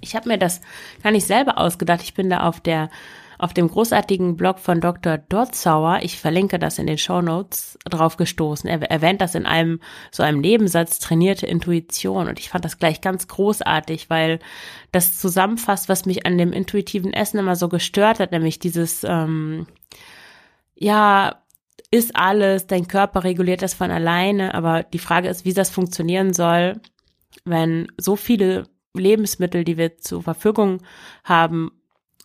Ich 0.00 0.16
habe 0.16 0.28
mir 0.28 0.38
das 0.38 0.60
gar 1.02 1.12
nicht 1.12 1.26
selber 1.26 1.58
ausgedacht. 1.58 2.02
Ich 2.02 2.14
bin 2.14 2.30
da 2.30 2.40
auf 2.40 2.60
der 2.60 2.90
auf 3.36 3.52
dem 3.52 3.68
großartigen 3.68 4.36
Blog 4.36 4.60
von 4.60 4.80
Dr. 4.80 5.18
Dotzauer, 5.18 5.98
ich 6.02 6.18
verlinke 6.18 6.58
das 6.58 6.78
in 6.78 6.86
den 6.86 6.98
Show 6.98 7.20
Notes, 7.20 7.78
drauf 7.84 8.16
gestoßen. 8.16 8.70
Er 8.70 8.80
erwähnt 8.90 9.20
das 9.20 9.34
in 9.34 9.44
einem 9.44 9.80
so 10.12 10.22
einem 10.22 10.40
Nebensatz 10.40 11.00
trainierte 11.00 11.46
Intuition 11.46 12.28
und 12.28 12.38
ich 12.38 12.48
fand 12.48 12.64
das 12.64 12.78
gleich 12.78 13.00
ganz 13.00 13.26
großartig, 13.26 14.08
weil 14.08 14.38
das 14.92 15.18
zusammenfasst, 15.18 15.88
was 15.88 16.06
mich 16.06 16.26
an 16.26 16.38
dem 16.38 16.52
intuitiven 16.52 17.12
Essen 17.12 17.38
immer 17.38 17.56
so 17.56 17.68
gestört 17.68 18.20
hat, 18.20 18.30
nämlich 18.30 18.60
dieses 18.60 19.04
ähm, 19.04 19.66
ja 20.74 21.40
ist 21.90 22.16
alles, 22.16 22.66
dein 22.66 22.88
Körper 22.88 23.22
reguliert 23.22 23.62
das 23.62 23.74
von 23.74 23.90
alleine, 23.90 24.54
aber 24.54 24.82
die 24.82 24.98
Frage 24.98 25.28
ist, 25.28 25.44
wie 25.44 25.54
das 25.54 25.70
funktionieren 25.70 26.32
soll, 26.32 26.80
wenn 27.44 27.86
so 27.98 28.16
viele 28.16 28.64
Lebensmittel, 28.94 29.64
die 29.64 29.76
wir 29.76 29.98
zur 29.98 30.22
Verfügung 30.22 30.82
haben, 31.22 31.70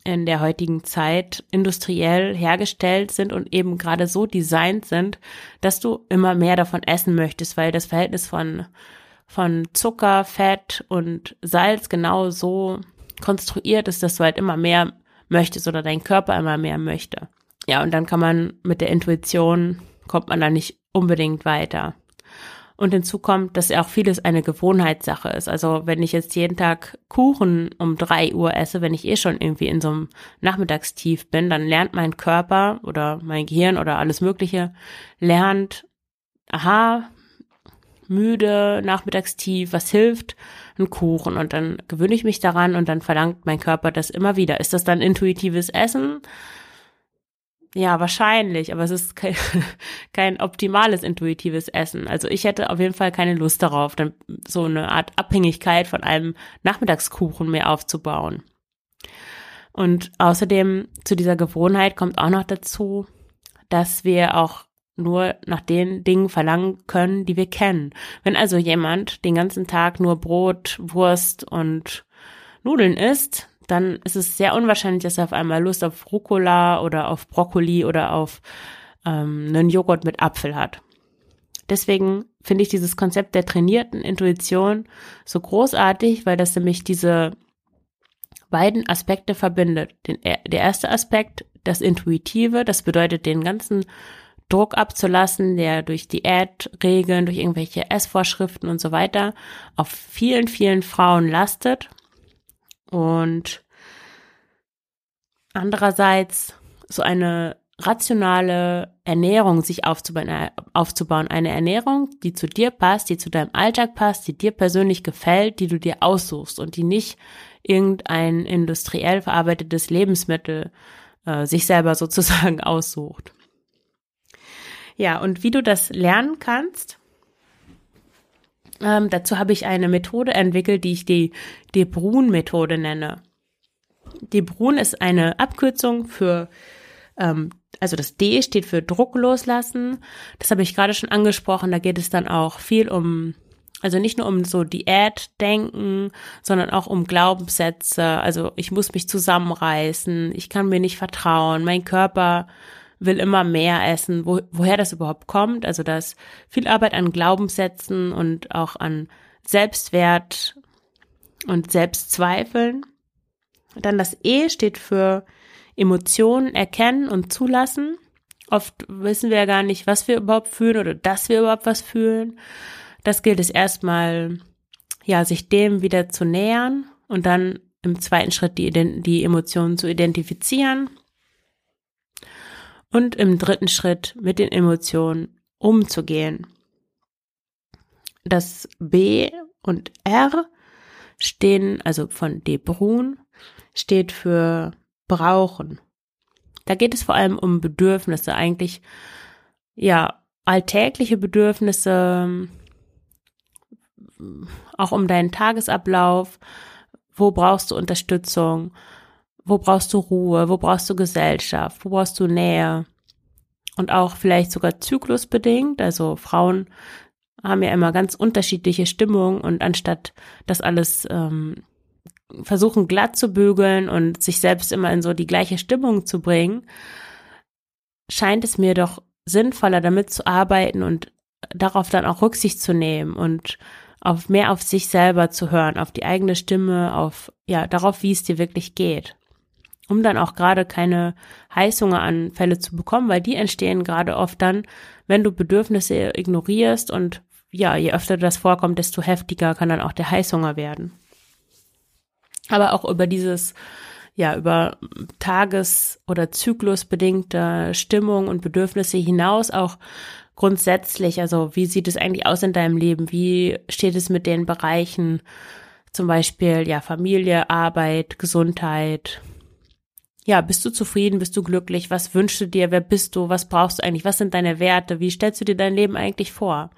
in 0.03 0.25
der 0.25 0.39
heutigen 0.39 0.83
Zeit 0.83 1.43
industriell 1.51 2.35
hergestellt 2.35 3.11
sind 3.11 3.33
und 3.33 3.53
eben 3.53 3.77
gerade 3.77 4.07
so 4.07 4.25
designt 4.25 4.85
sind, 4.85 5.19
dass 5.61 5.79
du 5.79 6.05
immer 6.09 6.35
mehr 6.35 6.55
davon 6.55 6.81
essen 6.83 7.15
möchtest, 7.15 7.57
weil 7.57 7.71
das 7.71 7.85
Verhältnis 7.85 8.25
von, 8.25 8.65
von 9.27 9.67
Zucker, 9.73 10.23
Fett 10.23 10.85
und 10.87 11.35
Salz 11.41 11.89
genau 11.89 12.29
so 12.29 12.79
konstruiert 13.21 13.87
ist, 13.87 14.01
dass 14.01 14.15
du 14.15 14.23
halt 14.23 14.37
immer 14.37 14.57
mehr 14.57 14.93
möchtest 15.27 15.67
oder 15.67 15.83
dein 15.83 16.03
Körper 16.03 16.37
immer 16.39 16.57
mehr 16.57 16.77
möchte. 16.77 17.27
Ja, 17.69 17.83
und 17.83 17.91
dann 17.91 18.07
kann 18.07 18.19
man 18.19 18.53
mit 18.63 18.81
der 18.81 18.89
Intuition, 18.89 19.79
kommt 20.07 20.27
man 20.27 20.39
da 20.39 20.49
nicht 20.49 20.79
unbedingt 20.91 21.45
weiter. 21.45 21.93
Und 22.77 22.93
hinzu 22.93 23.19
kommt, 23.19 23.57
dass 23.57 23.69
ja 23.69 23.81
auch 23.81 23.87
vieles 23.87 24.25
eine 24.25 24.41
Gewohnheitssache 24.41 25.29
ist. 25.29 25.47
Also 25.47 25.83
wenn 25.85 26.01
ich 26.01 26.11
jetzt 26.11 26.35
jeden 26.35 26.57
Tag 26.57 26.97
Kuchen 27.09 27.69
um 27.77 27.95
drei 27.95 28.33
Uhr 28.33 28.55
esse, 28.55 28.81
wenn 28.81 28.95
ich 28.95 29.05
eh 29.05 29.17
schon 29.17 29.39
irgendwie 29.39 29.67
in 29.67 29.81
so 29.81 29.89
einem 29.89 30.09
Nachmittagstief 30.41 31.29
bin, 31.29 31.51
dann 31.51 31.67
lernt 31.67 31.93
mein 31.93 32.17
Körper 32.17 32.79
oder 32.81 33.19
mein 33.21 33.45
Gehirn 33.45 33.77
oder 33.77 33.99
alles 33.99 34.19
Mögliche, 34.19 34.73
lernt, 35.19 35.85
aha, 36.49 37.07
müde, 38.07 38.81
Nachmittagstief, 38.83 39.73
was 39.73 39.91
hilft? 39.91 40.35
Ein 40.79 40.89
Kuchen. 40.89 41.37
Und 41.37 41.53
dann 41.53 41.77
gewöhne 41.87 42.15
ich 42.15 42.23
mich 42.23 42.39
daran 42.39 42.73
und 42.73 42.89
dann 42.89 43.01
verlangt 43.01 43.45
mein 43.45 43.59
Körper 43.59 43.91
das 43.91 44.09
immer 44.09 44.37
wieder. 44.37 44.59
Ist 44.59 44.73
das 44.73 44.83
dann 44.83 45.01
intuitives 45.01 45.69
Essen? 45.69 46.21
Ja, 47.75 47.99
wahrscheinlich, 47.99 48.73
aber 48.73 48.83
es 48.83 48.91
ist 48.91 49.15
kein, 49.15 49.35
kein 50.13 50.41
optimales 50.41 51.03
intuitives 51.03 51.67
Essen. 51.67 52.07
Also 52.07 52.27
ich 52.27 52.43
hätte 52.43 52.71
auf 52.71 52.79
jeden 52.79 52.95
Fall 52.95 53.11
keine 53.11 53.35
Lust 53.35 53.61
darauf, 53.61 53.95
dann 53.95 54.13
so 54.47 54.63
eine 54.63 54.89
Art 54.89 55.11
Abhängigkeit 55.17 55.87
von 55.87 56.03
einem 56.03 56.35
Nachmittagskuchen 56.63 57.49
mehr 57.49 57.69
aufzubauen. 57.69 58.43
Und 59.71 60.11
außerdem 60.17 60.87
zu 61.03 61.15
dieser 61.15 61.35
Gewohnheit 61.35 61.95
kommt 61.95 62.17
auch 62.17 62.29
noch 62.29 62.43
dazu, 62.43 63.05
dass 63.69 64.03
wir 64.03 64.35
auch 64.35 64.65
nur 64.95 65.35
nach 65.45 65.61
den 65.61 66.03
Dingen 66.03 66.29
verlangen 66.29 66.85
können, 66.87 67.25
die 67.25 67.37
wir 67.37 67.49
kennen. 67.49 67.91
Wenn 68.23 68.35
also 68.35 68.57
jemand 68.57 69.23
den 69.23 69.35
ganzen 69.35 69.67
Tag 69.67 69.99
nur 69.99 70.19
Brot, 70.19 70.77
Wurst 70.81 71.49
und 71.49 72.03
Nudeln 72.63 72.97
isst, 72.97 73.48
dann 73.71 73.99
ist 74.03 74.15
es 74.15 74.37
sehr 74.37 74.55
unwahrscheinlich, 74.55 75.03
dass 75.03 75.17
er 75.17 75.25
auf 75.25 75.33
einmal 75.33 75.61
Lust 75.61 75.83
auf 75.83 76.11
Rucola 76.11 76.81
oder 76.81 77.09
auf 77.09 77.27
Brokkoli 77.27 77.85
oder 77.85 78.13
auf 78.13 78.41
ähm, 79.05 79.47
einen 79.49 79.69
Joghurt 79.69 80.03
mit 80.03 80.21
Apfel 80.21 80.55
hat. 80.55 80.81
Deswegen 81.69 82.25
finde 82.41 82.63
ich 82.63 82.69
dieses 82.69 82.97
Konzept 82.97 83.35
der 83.35 83.45
trainierten 83.45 84.01
Intuition 84.01 84.85
so 85.23 85.39
großartig, 85.39 86.25
weil 86.25 86.37
das 86.37 86.55
nämlich 86.55 86.83
diese 86.83 87.31
beiden 88.49 88.89
Aspekte 88.89 89.35
verbindet. 89.35 89.91
Den, 90.07 90.19
der 90.23 90.59
erste 90.59 90.89
Aspekt, 90.89 91.45
das 91.63 91.81
Intuitive, 91.81 92.65
das 92.65 92.81
bedeutet 92.81 93.27
den 93.27 93.43
ganzen 93.43 93.85
Druck 94.49 94.75
abzulassen, 94.75 95.57
der 95.57 95.83
durch 95.83 96.07
Diätregeln, 96.07 97.27
durch 97.27 97.37
irgendwelche 97.37 97.91
Essvorschriften 97.91 98.67
und 98.67 98.81
so 98.81 98.91
weiter 98.91 99.35
auf 99.75 99.89
vielen, 99.89 100.47
vielen 100.47 100.81
Frauen 100.81 101.27
lastet. 101.27 101.89
Und 102.91 103.63
andererseits 105.53 106.53
so 106.87 107.01
eine 107.01 107.57
rationale 107.79 108.93
Ernährung 109.05 109.61
sich 109.61 109.85
aufzubauen, 109.85 110.27
äh, 110.27 110.51
aufzubauen. 110.73 111.27
Eine 111.27 111.49
Ernährung, 111.49 112.09
die 112.23 112.33
zu 112.33 112.47
dir 112.47 112.71
passt, 112.71 113.09
die 113.09 113.17
zu 113.17 113.29
deinem 113.29 113.49
Alltag 113.53 113.95
passt, 113.95 114.27
die 114.27 114.37
dir 114.37 114.51
persönlich 114.51 115.03
gefällt, 115.03 115.59
die 115.59 115.67
du 115.67 115.79
dir 115.79 115.97
aussuchst 116.01 116.59
und 116.59 116.75
die 116.75 116.83
nicht 116.83 117.17
irgendein 117.63 118.45
industriell 118.45 119.21
verarbeitetes 119.21 119.89
Lebensmittel 119.89 120.71
äh, 121.25 121.45
sich 121.45 121.65
selber 121.65 121.95
sozusagen 121.95 122.61
aussucht. 122.61 123.33
Ja, 124.97 125.21
und 125.21 125.43
wie 125.43 125.51
du 125.51 125.63
das 125.63 125.89
lernen 125.89 126.39
kannst, 126.39 126.98
ähm, 128.81 129.09
dazu 129.09 129.37
habe 129.37 129.53
ich 129.53 129.65
eine 129.65 129.87
Methode 129.87 130.33
entwickelt, 130.33 130.83
die 130.83 130.93
ich 130.93 131.05
die 131.05 131.31
De 131.75 131.85
Bruun-Methode 131.85 132.77
nenne. 132.77 133.21
De 134.21 134.41
Bruun 134.41 134.77
ist 134.77 135.01
eine 135.01 135.39
Abkürzung 135.39 136.05
für, 136.05 136.49
ähm, 137.17 137.49
also 137.79 137.95
das 137.95 138.17
D 138.17 138.41
steht 138.41 138.65
für 138.65 138.81
Druck 138.81 139.15
loslassen. 139.15 139.99
Das 140.39 140.51
habe 140.51 140.61
ich 140.61 140.75
gerade 140.75 140.93
schon 140.93 141.09
angesprochen. 141.09 141.71
Da 141.71 141.79
geht 141.79 141.97
es 141.97 142.09
dann 142.09 142.27
auch 142.27 142.59
viel 142.59 142.89
um, 142.89 143.35
also 143.81 143.99
nicht 143.99 144.17
nur 144.17 144.27
um 144.27 144.43
so 144.43 144.63
Diätdenken, 144.63 146.11
sondern 146.41 146.69
auch 146.69 146.87
um 146.87 147.05
Glaubenssätze. 147.05 148.03
Also 148.03 148.51
ich 148.55 148.71
muss 148.71 148.93
mich 148.93 149.07
zusammenreißen, 149.07 150.33
ich 150.35 150.49
kann 150.49 150.69
mir 150.69 150.79
nicht 150.79 150.97
vertrauen, 150.97 151.63
mein 151.63 151.85
Körper 151.85 152.47
will 152.99 153.19
immer 153.19 153.43
mehr 153.43 153.87
essen, 153.87 154.25
wo, 154.25 154.41
woher 154.51 154.77
das 154.77 154.93
überhaupt 154.93 155.27
kommt. 155.27 155.65
Also 155.65 155.83
dass 155.83 156.15
viel 156.49 156.67
Arbeit 156.67 156.93
an 156.93 157.11
Glaubenssätzen 157.11 158.11
und 158.11 158.53
auch 158.53 158.75
an 158.75 159.07
Selbstwert 159.45 160.55
und 161.47 161.71
Selbstzweifeln. 161.71 162.85
Dann 163.75 163.97
das 163.97 164.17
E 164.23 164.49
steht 164.49 164.77
für 164.77 165.25
Emotionen 165.75 166.53
erkennen 166.53 167.07
und 167.07 167.31
zulassen. 167.31 167.97
Oft 168.49 168.85
wissen 168.87 169.29
wir 169.29 169.37
ja 169.37 169.45
gar 169.45 169.63
nicht, 169.63 169.87
was 169.87 170.07
wir 170.07 170.17
überhaupt 170.17 170.49
fühlen 170.49 170.77
oder 170.77 170.95
dass 170.95 171.29
wir 171.29 171.39
überhaupt 171.39 171.65
was 171.65 171.81
fühlen. 171.81 172.39
Das 173.03 173.23
gilt 173.23 173.39
es 173.39 173.49
erstmal, 173.49 174.39
ja, 175.05 175.23
sich 175.23 175.47
dem 175.47 175.81
wieder 175.81 176.09
zu 176.09 176.25
nähern 176.25 176.85
und 177.07 177.25
dann 177.25 177.59
im 177.81 178.01
zweiten 178.01 178.31
Schritt 178.31 178.57
die, 178.57 178.71
die 179.01 179.23
Emotionen 179.23 179.77
zu 179.77 179.89
identifizieren 179.89 180.89
und 182.91 183.15
im 183.15 183.37
dritten 183.37 183.67
Schritt 183.67 184.15
mit 184.19 184.39
den 184.39 184.51
Emotionen 184.51 185.39
umzugehen. 185.57 186.47
Das 188.23 188.67
B 188.79 189.31
und 189.61 189.91
R 190.03 190.47
stehen, 191.17 191.81
also 191.81 192.07
von 192.07 192.43
De 192.43 192.57
Brun, 192.57 193.19
steht 193.73 194.11
für 194.11 194.71
brauchen. 195.07 195.79
Da 196.65 196.75
geht 196.75 196.93
es 196.93 197.03
vor 197.03 197.15
allem 197.15 197.37
um 197.37 197.61
Bedürfnisse, 197.61 198.35
eigentlich, 198.35 198.81
ja, 199.75 200.21
alltägliche 200.45 201.17
Bedürfnisse, 201.17 202.47
auch 204.77 204.91
um 204.91 205.07
deinen 205.07 205.31
Tagesablauf. 205.31 206.39
Wo 207.13 207.31
brauchst 207.31 207.71
du 207.71 207.75
Unterstützung? 207.75 208.71
Wo 209.45 209.57
brauchst 209.57 209.93
du 209.93 209.99
Ruhe? 209.99 210.49
Wo 210.49 210.57
brauchst 210.57 210.89
du 210.89 210.95
Gesellschaft? 210.95 211.83
Wo 211.85 211.89
brauchst 211.89 212.19
du 212.19 212.27
Nähe? 212.27 212.85
Und 213.77 213.91
auch 213.91 214.15
vielleicht 214.15 214.51
sogar 214.51 214.79
zyklusbedingt. 214.79 215.81
Also 215.81 216.15
Frauen 216.15 216.69
haben 217.43 217.63
ja 217.63 217.71
immer 217.71 217.91
ganz 217.91 218.15
unterschiedliche 218.15 218.85
Stimmungen 218.85 219.41
und 219.41 219.61
anstatt 219.61 220.13
das 220.45 220.61
alles 220.61 221.07
ähm, 221.09 221.63
versuchen 222.43 222.87
glatt 222.87 223.15
zu 223.15 223.33
bügeln 223.33 223.89
und 223.89 224.21
sich 224.21 224.39
selbst 224.39 224.71
immer 224.71 224.91
in 224.91 225.01
so 225.01 225.13
die 225.13 225.27
gleiche 225.27 225.57
Stimmung 225.57 226.05
zu 226.05 226.21
bringen, 226.21 226.67
scheint 228.11 228.43
es 228.43 228.57
mir 228.57 228.73
doch 228.73 229.01
sinnvoller 229.25 229.81
damit 229.81 230.09
zu 230.09 230.27
arbeiten 230.27 230.83
und 230.83 231.11
darauf 231.49 231.89
dann 231.89 232.05
auch 232.05 232.21
Rücksicht 232.21 232.61
zu 232.61 232.73
nehmen 232.73 233.13
und 233.13 233.57
auf 234.01 234.29
mehr 234.29 234.51
auf 234.51 234.61
sich 234.61 234.87
selber 234.87 235.29
zu 235.29 235.51
hören, 235.51 235.77
auf 235.77 235.91
die 235.91 236.05
eigene 236.05 236.35
Stimme, 236.35 236.95
auf 236.95 237.31
ja, 237.47 237.67
darauf, 237.67 238.03
wie 238.03 238.11
es 238.11 238.23
dir 238.23 238.37
wirklich 238.37 238.75
geht 238.75 239.15
um 239.89 240.03
dann 240.03 240.17
auch 240.17 240.35
gerade 240.35 240.65
keine 240.65 241.15
Heißhungeranfälle 241.53 242.59
zu 242.59 242.75
bekommen, 242.75 243.09
weil 243.09 243.21
die 243.21 243.35
entstehen 243.35 243.83
gerade 243.83 244.15
oft 244.15 244.41
dann, 244.41 244.63
wenn 245.07 245.23
du 245.23 245.31
Bedürfnisse 245.31 246.11
ignorierst 246.15 246.91
und 246.91 247.21
ja, 247.51 247.75
je 247.75 247.91
öfter 247.91 248.17
das 248.17 248.37
vorkommt, 248.37 248.77
desto 248.77 249.01
heftiger 249.01 249.55
kann 249.55 249.69
dann 249.69 249.81
auch 249.81 249.91
der 249.91 250.11
Heißhunger 250.11 250.55
werden. 250.55 250.93
Aber 252.49 252.73
auch 252.73 252.87
über 252.87 253.07
dieses, 253.07 253.55
ja, 254.15 254.35
über 254.35 254.77
tages- 255.17 255.99
oder 256.07 256.31
zyklusbedingte 256.31 257.73
Stimmung 257.73 258.27
und 258.27 258.41
Bedürfnisse 258.41 258.97
hinaus 258.97 259.49
auch 259.49 259.77
grundsätzlich, 260.35 261.19
also 261.19 261.55
wie 261.55 261.65
sieht 261.65 261.87
es 261.87 261.97
eigentlich 261.97 262.25
aus 262.27 262.43
in 262.43 262.53
deinem 262.53 262.77
Leben? 262.77 263.11
Wie 263.11 263.59
steht 263.67 263.95
es 263.95 264.09
mit 264.09 264.25
den 264.25 264.45
Bereichen, 264.45 265.21
zum 265.91 266.05
Beispiel, 266.05 266.67
ja, 266.67 266.81
Familie, 266.81 267.49
Arbeit, 267.49 268.19
Gesundheit, 268.19 269.21
ja, 270.29 270.41
bist 270.41 270.63
du 270.63 270.69
zufrieden, 270.69 271.17
bist 271.17 271.35
du 271.35 271.41
glücklich, 271.41 271.89
was 271.89 272.13
wünschst 272.13 272.39
du 272.39 272.47
dir, 272.47 272.69
wer 272.69 272.81
bist 272.81 273.15
du, 273.15 273.29
was 273.29 273.49
brauchst 273.49 273.79
du 273.79 273.83
eigentlich, 273.83 274.05
was 274.05 274.19
sind 274.19 274.35
deine 274.35 274.59
Werte, 274.59 274.99
wie 274.99 275.09
stellst 275.09 275.41
du 275.41 275.45
dir 275.45 275.57
dein 275.57 275.73
Leben 275.73 275.97
eigentlich 275.97 276.31
vor? 276.31 276.69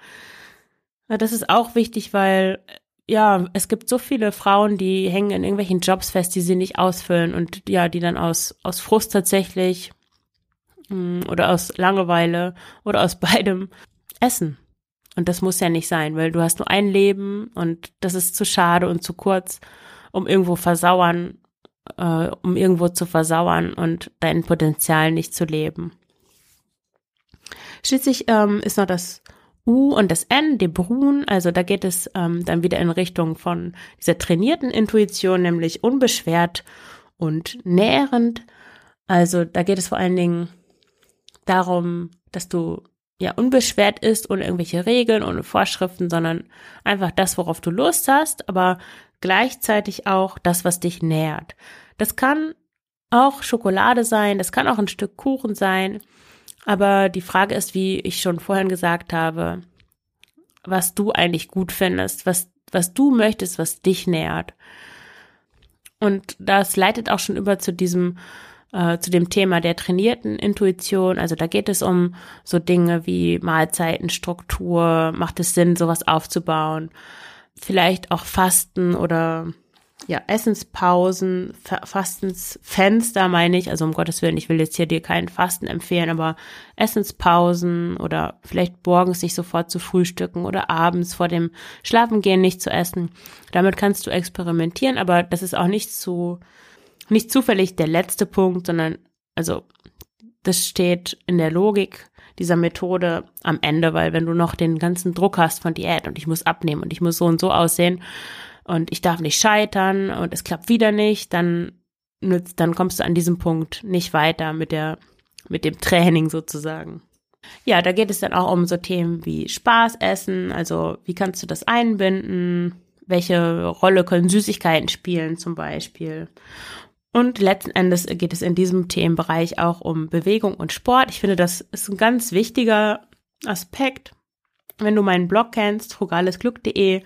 Das 1.09 1.33
ist 1.33 1.49
auch 1.49 1.75
wichtig, 1.75 2.13
weil 2.13 2.63
ja, 3.09 3.49
es 3.51 3.67
gibt 3.67 3.89
so 3.89 3.97
viele 3.97 4.31
Frauen, 4.31 4.77
die 4.77 5.09
hängen 5.09 5.31
in 5.31 5.43
irgendwelchen 5.43 5.81
Jobs 5.81 6.11
fest, 6.11 6.33
die 6.33 6.39
sie 6.39 6.55
nicht 6.55 6.79
ausfüllen 6.79 7.33
und 7.33 7.67
ja, 7.67 7.89
die 7.89 7.99
dann 7.99 8.17
aus, 8.17 8.55
aus 8.63 8.79
Frust 8.79 9.11
tatsächlich 9.11 9.91
mm, 10.87 11.23
oder 11.27 11.49
aus 11.49 11.75
Langeweile 11.77 12.55
oder 12.85 13.03
aus 13.03 13.19
beidem 13.19 13.67
essen. 14.21 14.59
Und 15.17 15.27
das 15.27 15.41
muss 15.41 15.59
ja 15.59 15.67
nicht 15.67 15.89
sein, 15.89 16.15
weil 16.15 16.31
du 16.31 16.39
hast 16.39 16.59
nur 16.59 16.69
ein 16.69 16.87
Leben 16.87 17.51
und 17.53 17.91
das 17.99 18.13
ist 18.13 18.37
zu 18.37 18.45
schade 18.45 18.87
und 18.87 19.03
zu 19.03 19.13
kurz, 19.13 19.59
um 20.13 20.25
irgendwo 20.25 20.55
versauern 20.55 21.40
äh, 22.01 22.31
um 22.41 22.57
irgendwo 22.57 22.89
zu 22.89 23.05
versauern 23.05 23.73
und 23.73 24.11
dein 24.19 24.43
Potenzial 24.43 25.11
nicht 25.11 25.35
zu 25.35 25.45
leben. 25.45 25.91
Schließlich 27.85 28.25
ähm, 28.27 28.59
ist 28.61 28.77
noch 28.77 28.87
das 28.87 29.21
U 29.65 29.93
und 29.93 30.09
das 30.09 30.23
N, 30.23 30.57
die 30.57 30.67
Brun, 30.67 31.23
also 31.27 31.51
da 31.51 31.61
geht 31.61 31.85
es 31.85 32.09
ähm, 32.15 32.43
dann 32.43 32.63
wieder 32.63 32.79
in 32.79 32.89
Richtung 32.89 33.35
von 33.35 33.73
dieser 33.99 34.17
trainierten 34.17 34.71
Intuition, 34.71 35.43
nämlich 35.43 35.83
unbeschwert 35.83 36.63
und 37.17 37.59
nährend. 37.63 38.43
Also 39.05 39.45
da 39.45 39.61
geht 39.61 39.77
es 39.77 39.89
vor 39.89 39.99
allen 39.99 40.15
Dingen 40.15 40.49
darum, 41.45 42.09
dass 42.31 42.49
du 42.49 42.81
ja 43.19 43.33
unbeschwert 43.35 43.99
ist 43.99 44.31
ohne 44.31 44.45
irgendwelche 44.45 44.87
Regeln, 44.87 45.21
ohne 45.21 45.43
Vorschriften, 45.43 46.09
sondern 46.09 46.45
einfach 46.83 47.11
das, 47.11 47.37
worauf 47.37 47.61
du 47.61 47.69
Lust 47.69 48.07
hast, 48.07 48.49
aber 48.49 48.79
gleichzeitig 49.21 50.07
auch 50.07 50.37
das, 50.37 50.65
was 50.65 50.79
dich 50.79 51.01
nährt. 51.01 51.55
Das 51.97 52.15
kann 52.15 52.53
auch 53.11 53.43
Schokolade 53.43 54.03
sein, 54.03 54.37
das 54.37 54.51
kann 54.51 54.67
auch 54.67 54.79
ein 54.79 54.87
Stück 54.87 55.17
Kuchen 55.17 55.55
sein, 55.55 56.01
aber 56.65 57.09
die 57.09 57.21
Frage 57.21 57.55
ist, 57.55 57.73
wie 57.73 57.99
ich 57.99 58.21
schon 58.21 58.39
vorhin 58.39 58.69
gesagt 58.69 59.13
habe, 59.13 59.61
was 60.63 60.93
du 60.93 61.11
eigentlich 61.11 61.47
gut 61.47 61.71
findest, 61.71 62.25
was, 62.25 62.51
was 62.71 62.93
du 62.93 63.11
möchtest, 63.11 63.59
was 63.59 63.81
dich 63.81 64.07
nährt. 64.07 64.53
Und 65.99 66.35
das 66.39 66.75
leitet 66.75 67.09
auch 67.09 67.19
schon 67.19 67.37
über 67.37 67.59
zu 67.59 67.73
diesem, 67.73 68.17
äh, 68.71 68.97
zu 68.99 69.11
dem 69.11 69.29
Thema 69.29 69.59
der 69.59 69.75
trainierten 69.75 70.37
Intuition. 70.37 71.19
Also 71.19 71.35
da 71.35 71.47
geht 71.47 71.69
es 71.69 71.81
um 71.81 72.15
so 72.43 72.59
Dinge 72.59 73.05
wie 73.05 73.39
Mahlzeitenstruktur, 73.39 75.11
macht 75.15 75.39
es 75.39 75.53
Sinn, 75.53 75.75
sowas 75.75 76.07
aufzubauen 76.07 76.91
vielleicht 77.59 78.11
auch 78.11 78.25
Fasten 78.25 78.95
oder 78.95 79.53
ja, 80.07 80.21
Essenspausen, 80.27 81.53
Fastensfenster 81.83 83.27
meine 83.27 83.57
ich, 83.57 83.69
also 83.69 83.85
um 83.85 83.93
Gottes 83.93 84.21
Willen, 84.21 84.37
ich 84.37 84.49
will 84.49 84.59
jetzt 84.59 84.75
hier 84.75 84.87
dir 84.87 85.01
keinen 85.01 85.29
Fasten 85.29 85.67
empfehlen, 85.67 86.09
aber 86.09 86.35
Essenspausen 86.75 87.97
oder 87.97 88.39
vielleicht 88.43 88.85
morgens 88.85 89.21
nicht 89.21 89.35
sofort 89.35 89.69
zu 89.69 89.79
frühstücken 89.79 90.45
oder 90.45 90.69
abends 90.69 91.13
vor 91.13 91.27
dem 91.27 91.51
Schlafengehen 91.83 92.41
nicht 92.41 92.61
zu 92.61 92.71
essen. 92.71 93.11
Damit 93.51 93.77
kannst 93.77 94.07
du 94.07 94.11
experimentieren, 94.11 94.97
aber 94.97 95.21
das 95.23 95.43
ist 95.43 95.55
auch 95.55 95.67
nicht 95.67 95.93
zu, 95.93 96.39
nicht 97.09 97.31
zufällig 97.31 97.75
der 97.75 97.87
letzte 97.87 98.25
Punkt, 98.25 98.67
sondern 98.67 98.97
also 99.35 99.63
das 100.43 100.65
steht 100.67 101.19
in 101.27 101.37
der 101.37 101.51
Logik 101.51 102.09
dieser 102.39 102.55
Methode 102.55 103.25
am 103.43 103.59
Ende, 103.61 103.93
weil 103.93 104.13
wenn 104.13 104.25
du 104.25 104.33
noch 104.33 104.55
den 104.55 104.79
ganzen 104.79 105.13
Druck 105.13 105.37
hast 105.37 105.61
von 105.61 105.73
Diät 105.73 106.07
und 106.07 106.17
ich 106.17 106.27
muss 106.27 106.45
abnehmen 106.45 106.83
und 106.83 106.93
ich 106.93 107.01
muss 107.01 107.17
so 107.17 107.25
und 107.25 107.39
so 107.39 107.51
aussehen, 107.51 108.01
und 108.63 108.91
ich 108.91 109.01
darf 109.01 109.19
nicht 109.19 109.39
scheitern 109.39 110.11
und 110.11 110.33
es 110.33 110.43
klappt 110.43 110.69
wieder 110.69 110.91
nicht, 110.91 111.33
dann 111.33 111.73
dann 112.55 112.75
kommst 112.75 112.99
du 112.99 113.03
an 113.03 113.15
diesem 113.15 113.39
Punkt 113.39 113.83
nicht 113.83 114.13
weiter 114.13 114.53
mit 114.53 114.71
der, 114.71 114.99
mit 115.49 115.65
dem 115.65 115.79
Training 115.81 116.29
sozusagen. 116.29 117.01
Ja, 117.65 117.81
da 117.81 117.91
geht 117.91 118.11
es 118.11 118.19
dann 118.19 118.33
auch 118.33 118.51
um 118.51 118.65
so 118.65 118.77
Themen 118.77 119.25
wie 119.25 119.49
Spaß 119.49 119.95
essen, 119.99 120.51
also 120.51 120.99
wie 121.03 121.15
kannst 121.15 121.41
du 121.41 121.47
das 121.47 121.63
einbinden, 121.63 122.75
welche 123.07 123.65
Rolle 123.65 124.03
können 124.03 124.29
Süßigkeiten 124.29 124.87
spielen 124.87 125.37
zum 125.37 125.55
Beispiel. 125.55 126.27
Und 127.13 127.39
letzten 127.39 127.71
Endes 127.71 128.05
geht 128.05 128.31
es 128.31 128.41
in 128.41 128.55
diesem 128.55 128.87
Themenbereich 128.87 129.59
auch 129.59 129.81
um 129.81 130.09
Bewegung 130.09 130.53
und 130.53 130.71
Sport. 130.71 131.09
Ich 131.09 131.19
finde, 131.19 131.35
das 131.35 131.61
ist 131.61 131.89
ein 131.89 131.97
ganz 131.97 132.31
wichtiger 132.31 133.01
Aspekt. 133.45 134.13
Wenn 134.77 134.95
du 134.95 135.01
meinen 135.01 135.27
Blog 135.27 135.51
kennst, 135.51 135.93
frugalesglück.de, 135.93 137.03